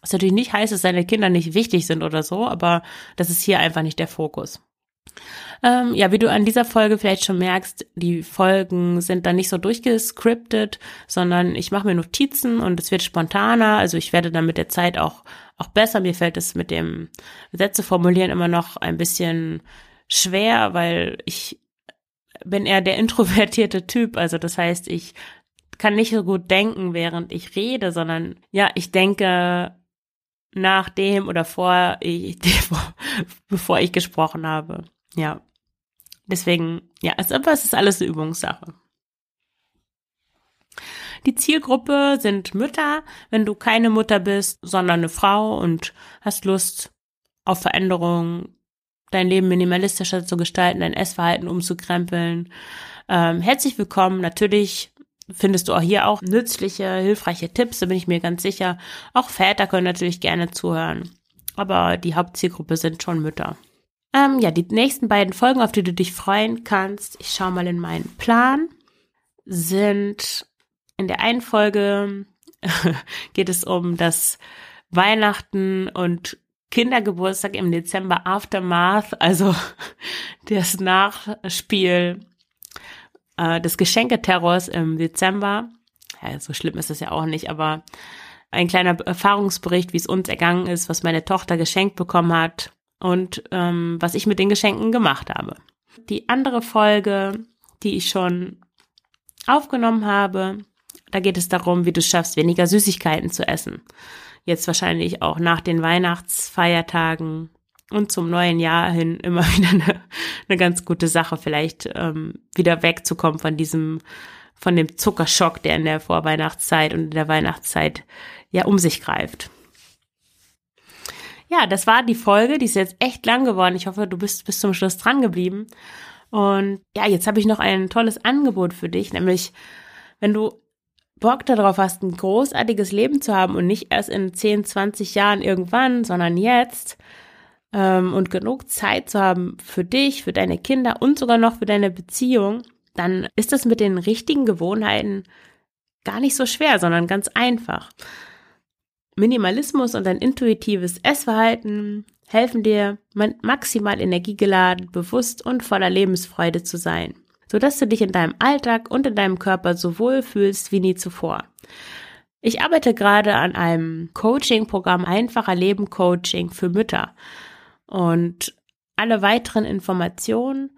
Was 0.00 0.12
natürlich 0.12 0.34
nicht 0.34 0.52
heißt, 0.52 0.72
dass 0.72 0.82
deine 0.82 1.04
Kinder 1.04 1.28
nicht 1.28 1.54
wichtig 1.54 1.86
sind 1.86 2.02
oder 2.02 2.22
so, 2.22 2.46
aber 2.46 2.82
das 3.16 3.30
ist 3.30 3.42
hier 3.42 3.58
einfach 3.58 3.82
nicht 3.82 3.98
der 3.98 4.08
Fokus. 4.08 4.60
Ähm, 5.62 5.94
ja, 5.94 6.12
wie 6.12 6.18
du 6.18 6.30
an 6.30 6.44
dieser 6.44 6.64
Folge 6.64 6.98
vielleicht 6.98 7.24
schon 7.24 7.38
merkst, 7.38 7.86
die 7.96 8.22
Folgen 8.22 9.00
sind 9.00 9.26
dann 9.26 9.36
nicht 9.36 9.48
so 9.48 9.58
durchgescriptet, 9.58 10.78
sondern 11.06 11.54
ich 11.54 11.72
mache 11.72 11.86
mir 11.86 11.94
Notizen 11.94 12.60
und 12.60 12.78
es 12.78 12.90
wird 12.90 13.02
spontaner. 13.02 13.78
Also 13.78 13.96
ich 13.96 14.12
werde 14.12 14.30
dann 14.30 14.46
mit 14.46 14.58
der 14.58 14.68
Zeit 14.68 14.98
auch, 14.98 15.24
auch 15.56 15.68
besser. 15.68 16.00
Mir 16.00 16.14
fällt 16.14 16.36
es 16.36 16.54
mit 16.54 16.70
dem 16.70 17.08
Sätze 17.52 17.82
formulieren 17.82 18.30
immer 18.30 18.48
noch 18.48 18.76
ein 18.76 18.98
bisschen 18.98 19.62
schwer, 20.08 20.74
weil 20.74 21.18
ich 21.24 21.60
bin 22.44 22.66
eher 22.66 22.80
der 22.80 22.96
introvertierte 22.98 23.86
Typ. 23.86 24.16
Also 24.16 24.38
das 24.38 24.58
heißt, 24.58 24.88
ich 24.88 25.14
kann 25.78 25.94
nicht 25.94 26.10
so 26.10 26.24
gut 26.24 26.50
denken, 26.50 26.92
während 26.92 27.32
ich 27.32 27.56
rede, 27.56 27.92
sondern 27.92 28.36
ja, 28.50 28.70
ich 28.74 28.90
denke 28.90 29.76
nach 30.60 30.88
dem 30.88 31.28
oder 31.28 31.44
vor 31.44 31.96
ich, 32.00 32.38
bevor 33.48 33.80
ich 33.80 33.92
gesprochen 33.92 34.46
habe. 34.46 34.84
Ja. 35.14 35.40
Deswegen, 36.26 36.82
ja, 37.00 37.14
es, 37.16 37.30
ist 37.30 37.74
alles 37.74 38.00
eine 38.00 38.10
Übungssache. 38.10 38.74
Die 41.26 41.34
Zielgruppe 41.34 42.18
sind 42.20 42.54
Mütter, 42.54 43.02
wenn 43.30 43.44
du 43.44 43.54
keine 43.54 43.90
Mutter 43.90 44.18
bist, 44.20 44.58
sondern 44.62 45.00
eine 45.00 45.08
Frau 45.08 45.58
und 45.58 45.94
hast 46.20 46.44
Lust 46.44 46.92
auf 47.44 47.62
Veränderung, 47.62 48.50
dein 49.10 49.28
Leben 49.28 49.48
minimalistischer 49.48 50.26
zu 50.26 50.36
gestalten, 50.36 50.80
dein 50.80 50.92
Essverhalten 50.92 51.48
umzukrempeln. 51.48 52.52
Ähm, 53.08 53.40
herzlich 53.40 53.78
willkommen. 53.78 54.20
Natürlich 54.20 54.92
findest 55.32 55.68
du 55.68 55.74
auch 55.74 55.80
hier 55.80 56.06
auch 56.06 56.22
nützliche, 56.22 56.96
hilfreiche 56.96 57.52
Tipps, 57.52 57.78
da 57.78 57.86
bin 57.86 57.96
ich 57.96 58.08
mir 58.08 58.20
ganz 58.20 58.42
sicher. 58.42 58.78
Auch 59.14 59.30
Väter 59.30 59.66
können 59.66 59.84
natürlich 59.84 60.20
gerne 60.20 60.50
zuhören. 60.50 61.10
Aber 61.56 61.96
die 61.96 62.14
Hauptzielgruppe 62.14 62.76
sind 62.76 63.02
schon 63.02 63.20
Mütter. 63.20 63.56
Ähm, 64.14 64.38
ja, 64.38 64.50
die 64.50 64.66
nächsten 64.70 65.08
beiden 65.08 65.32
Folgen, 65.32 65.60
auf 65.60 65.72
die 65.72 65.82
du 65.82 65.92
dich 65.92 66.12
freuen 66.12 66.64
kannst, 66.64 67.16
ich 67.20 67.28
schaue 67.28 67.50
mal 67.50 67.66
in 67.66 67.78
meinen 67.78 68.16
Plan, 68.16 68.68
sind 69.44 70.46
in 70.96 71.08
der 71.08 71.20
einen 71.20 71.40
Folge 71.40 72.26
geht 73.34 73.48
es 73.48 73.64
um 73.64 73.96
das 73.96 74.38
Weihnachten 74.90 75.88
und 75.88 76.38
Kindergeburtstag 76.70 77.56
im 77.56 77.70
Dezember 77.70 78.26
Aftermath, 78.26 79.20
also 79.20 79.54
das 80.46 80.80
Nachspiel 80.80 82.20
äh, 83.38 83.60
des 83.60 83.78
Geschenketerrors 83.78 84.68
im 84.68 84.98
Dezember. 84.98 85.70
Ja, 86.22 86.38
so 86.40 86.52
schlimm 86.52 86.76
ist 86.76 86.90
es 86.90 87.00
ja 87.00 87.12
auch 87.12 87.24
nicht, 87.24 87.48
aber 87.48 87.84
ein 88.50 88.68
kleiner 88.68 88.98
Erfahrungsbericht, 89.00 89.92
wie 89.92 89.98
es 89.98 90.06
uns 90.06 90.28
ergangen 90.28 90.66
ist, 90.66 90.88
was 90.88 91.02
meine 91.02 91.24
Tochter 91.24 91.56
geschenkt 91.56 91.96
bekommen 91.96 92.32
hat 92.32 92.72
und 92.98 93.42
ähm, 93.50 93.98
was 94.00 94.14
ich 94.14 94.26
mit 94.26 94.38
den 94.38 94.48
Geschenken 94.48 94.90
gemacht 94.90 95.30
habe. 95.30 95.56
Die 96.08 96.28
andere 96.28 96.62
Folge, 96.62 97.44
die 97.82 97.96
ich 97.96 98.08
schon 98.08 98.60
aufgenommen 99.46 100.06
habe, 100.06 100.58
da 101.10 101.20
geht 101.20 101.38
es 101.38 101.48
darum, 101.48 101.84
wie 101.84 101.92
du 101.92 102.02
schaffst, 102.02 102.36
weniger 102.36 102.66
Süßigkeiten 102.66 103.30
zu 103.30 103.46
essen. 103.46 103.82
Jetzt 104.44 104.66
wahrscheinlich 104.66 105.22
auch 105.22 105.38
nach 105.38 105.60
den 105.60 105.82
Weihnachtsfeiertagen 105.82 107.50
und 107.90 108.12
zum 108.12 108.30
neuen 108.30 108.60
Jahr 108.60 108.90
hin 108.90 109.18
immer 109.22 109.42
wieder 109.56 109.70
eine, 109.70 110.02
eine 110.48 110.58
ganz 110.58 110.84
gute 110.84 111.08
Sache, 111.08 111.36
vielleicht 111.36 111.88
ähm, 111.94 112.34
wieder 112.54 112.82
wegzukommen 112.82 113.38
von 113.38 113.56
diesem, 113.56 114.00
von 114.54 114.76
dem 114.76 114.96
Zuckerschock, 114.96 115.62
der 115.62 115.76
in 115.76 115.84
der 115.84 116.00
Vorweihnachtszeit 116.00 116.92
und 116.92 117.04
in 117.04 117.10
der 117.10 117.28
Weihnachtszeit 117.28 118.04
ja 118.50 118.64
um 118.64 118.78
sich 118.78 119.00
greift. 119.00 119.50
Ja, 121.50 121.66
das 121.66 121.86
war 121.86 122.02
die 122.02 122.14
Folge, 122.14 122.58
die 122.58 122.66
ist 122.66 122.74
jetzt 122.74 122.96
echt 122.98 123.24
lang 123.24 123.44
geworden. 123.44 123.74
Ich 123.74 123.86
hoffe, 123.86 124.06
du 124.06 124.18
bist 124.18 124.44
bis 124.44 124.60
zum 124.60 124.74
Schluss 124.74 124.98
dran 124.98 125.22
geblieben. 125.22 125.66
Und 126.30 126.82
ja, 126.94 127.06
jetzt 127.06 127.26
habe 127.26 127.40
ich 127.40 127.46
noch 127.46 127.58
ein 127.58 127.88
tolles 127.88 128.22
Angebot 128.22 128.74
für 128.74 128.90
dich, 128.90 129.14
nämlich 129.14 129.52
wenn 130.20 130.34
du 130.34 130.60
Bock 131.18 131.46
darauf 131.46 131.78
hast, 131.78 132.02
ein 132.02 132.16
großartiges 132.16 132.92
Leben 132.92 133.22
zu 133.22 133.34
haben 133.34 133.56
und 133.56 133.66
nicht 133.66 133.86
erst 133.90 134.08
in 134.10 134.34
10, 134.34 134.64
20 134.64 135.14
Jahren 135.14 135.42
irgendwann, 135.42 136.04
sondern 136.04 136.36
jetzt 136.36 136.98
ähm, 137.72 138.14
und 138.14 138.30
genug 138.30 138.70
Zeit 138.70 139.10
zu 139.10 139.20
haben 139.20 139.56
für 139.62 139.84
dich, 139.84 140.24
für 140.24 140.32
deine 140.32 140.58
Kinder 140.58 140.96
und 141.00 141.18
sogar 141.18 141.38
noch 141.38 141.56
für 141.58 141.66
deine 141.66 141.90
Beziehung, 141.90 142.62
dann 142.94 143.28
ist 143.36 143.52
das 143.52 143.64
mit 143.64 143.80
den 143.80 143.98
richtigen 143.98 144.44
Gewohnheiten 144.44 145.24
gar 146.04 146.20
nicht 146.20 146.36
so 146.36 146.46
schwer, 146.46 146.78
sondern 146.78 147.06
ganz 147.06 147.28
einfach. 147.28 147.90
Minimalismus 149.16 149.94
und 149.94 150.06
ein 150.06 150.18
intuitives 150.18 150.98
Essverhalten 151.02 152.06
helfen 152.26 152.62
dir, 152.62 152.98
maximal 153.42 154.00
energiegeladen, 154.00 154.90
bewusst 154.92 155.44
und 155.44 155.64
voller 155.64 155.90
Lebensfreude 155.90 156.62
zu 156.62 156.76
sein, 156.76 157.14
sodass 157.50 157.78
du 157.78 157.86
dich 157.86 158.02
in 158.02 158.12
deinem 158.12 158.34
Alltag 158.38 158.90
und 158.90 159.06
in 159.06 159.14
deinem 159.14 159.38
Körper 159.38 159.74
so 159.74 159.98
wohl 159.98 160.22
fühlst 160.22 160.72
wie 160.72 160.80
nie 160.80 160.94
zuvor. 160.94 161.44
Ich 162.40 162.62
arbeite 162.62 162.94
gerade 162.94 163.34
an 163.34 163.54
einem 163.54 164.10
Coaching-Programm 164.14 165.04
Einfacher 165.04 165.54
Leben 165.54 165.90
Coaching 165.90 166.50
für 166.50 166.68
Mütter. 166.68 167.14
Und 167.88 168.54
alle 168.96 169.22
weiteren 169.22 169.64
Informationen 169.64 170.70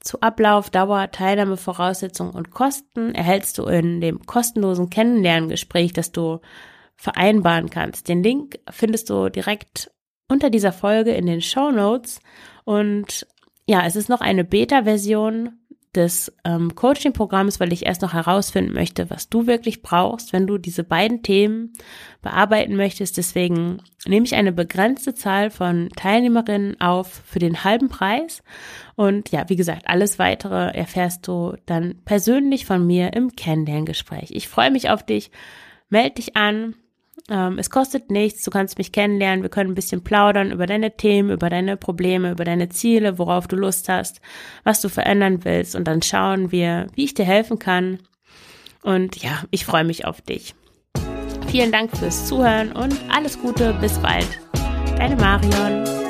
zu 0.00 0.20
Ablauf, 0.20 0.70
Dauer, 0.70 1.10
Teilnahme, 1.10 1.56
Voraussetzungen 1.56 2.32
und 2.32 2.50
Kosten 2.50 3.14
erhältst 3.14 3.58
du 3.58 3.64
in 3.64 4.00
dem 4.00 4.24
kostenlosen 4.26 4.90
Kennenlerngespräch, 4.90 5.92
das 5.92 6.12
du 6.12 6.40
vereinbaren 6.96 7.70
kannst. 7.70 8.08
Den 8.08 8.22
Link 8.22 8.58
findest 8.70 9.10
du 9.10 9.28
direkt 9.28 9.90
unter 10.28 10.50
dieser 10.50 10.72
Folge 10.72 11.12
in 11.12 11.26
den 11.26 11.40
Show 11.40 11.70
Notes. 11.70 12.20
Und 12.64 13.26
ja, 13.66 13.84
es 13.84 13.96
ist 13.96 14.08
noch 14.08 14.20
eine 14.20 14.44
Beta-Version 14.44 15.58
des 15.96 16.32
ähm, 16.44 16.74
Coaching-Programms, 16.74 17.58
weil 17.58 17.72
ich 17.72 17.86
erst 17.86 18.02
noch 18.02 18.12
herausfinden 18.12 18.72
möchte, 18.72 19.10
was 19.10 19.28
du 19.28 19.46
wirklich 19.46 19.82
brauchst, 19.82 20.32
wenn 20.32 20.46
du 20.46 20.58
diese 20.58 20.84
beiden 20.84 21.22
Themen 21.22 21.72
bearbeiten 22.22 22.76
möchtest. 22.76 23.16
Deswegen 23.16 23.78
nehme 24.06 24.26
ich 24.26 24.34
eine 24.34 24.52
begrenzte 24.52 25.14
Zahl 25.14 25.50
von 25.50 25.88
Teilnehmerinnen 25.96 26.80
auf 26.80 27.22
für 27.26 27.38
den 27.38 27.64
halben 27.64 27.88
Preis. 27.88 28.42
Und 28.94 29.30
ja, 29.32 29.48
wie 29.48 29.56
gesagt, 29.56 29.88
alles 29.88 30.18
weitere 30.18 30.76
erfährst 30.76 31.26
du 31.26 31.56
dann 31.66 31.96
persönlich 32.04 32.66
von 32.66 32.86
mir 32.86 33.14
im 33.14 33.34
Kennenlerngespräch. 33.34 34.30
Ich 34.30 34.48
freue 34.48 34.70
mich 34.70 34.90
auf 34.90 35.04
dich. 35.04 35.30
Meld 35.88 36.18
dich 36.18 36.36
an. 36.36 36.74
Ähm, 37.28 37.58
es 37.58 37.70
kostet 37.70 38.10
nichts, 38.10 38.44
du 38.44 38.50
kannst 38.50 38.78
mich 38.78 38.92
kennenlernen, 38.92 39.42
wir 39.42 39.50
können 39.50 39.70
ein 39.70 39.74
bisschen 39.74 40.04
plaudern 40.04 40.52
über 40.52 40.66
deine 40.66 40.96
Themen, 40.96 41.30
über 41.30 41.50
deine 41.50 41.76
Probleme, 41.76 42.30
über 42.30 42.44
deine 42.44 42.68
Ziele, 42.68 43.18
worauf 43.18 43.48
du 43.48 43.56
Lust 43.56 43.88
hast, 43.88 44.20
was 44.64 44.80
du 44.80 44.88
verändern 44.88 45.44
willst 45.44 45.74
und 45.74 45.84
dann 45.84 46.02
schauen 46.02 46.52
wir, 46.52 46.86
wie 46.94 47.04
ich 47.04 47.14
dir 47.14 47.24
helfen 47.24 47.58
kann. 47.58 47.98
Und 48.82 49.22
ja, 49.22 49.42
ich 49.50 49.64
freue 49.64 49.84
mich 49.84 50.04
auf 50.04 50.20
dich. 50.20 50.54
Vielen 51.48 51.72
Dank 51.72 51.96
fürs 51.96 52.26
Zuhören 52.26 52.72
und 52.72 52.94
alles 53.08 53.40
Gute, 53.40 53.76
bis 53.80 53.98
bald. 53.98 54.28
Deine 54.96 55.16
Marion. 55.16 56.05